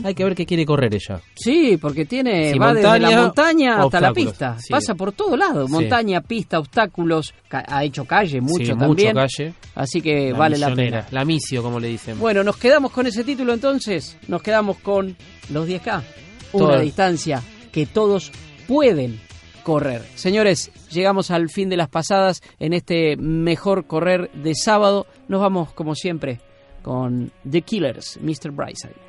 [0.04, 1.20] Hay que ver qué quiere correr ella.
[1.36, 4.56] Sí, porque tiene Sí, va desde la montaña hasta la pista.
[4.58, 4.70] sí.
[4.72, 5.66] Pasa por todo lado.
[5.66, 5.72] Sí.
[5.72, 7.32] Montaña, pista, obstáculos.
[7.50, 9.14] ha hecho calle, mucho también.
[9.14, 9.54] mucho calle.
[9.74, 11.06] Así que vale la pena.
[11.12, 12.18] La misio, como le dicen.
[12.18, 14.16] Bueno, nos quedamos con ese título entonces.
[14.28, 15.16] Nos quedamos con
[15.50, 16.02] los 10K.
[16.52, 18.32] Una distancia que todos
[18.66, 19.20] pueden
[19.66, 20.02] correr.
[20.14, 25.08] Señores, llegamos al fin de las pasadas en este mejor correr de sábado.
[25.26, 26.38] Nos vamos, como siempre,
[26.82, 28.52] con The Killers, Mr.
[28.52, 29.05] Brightside.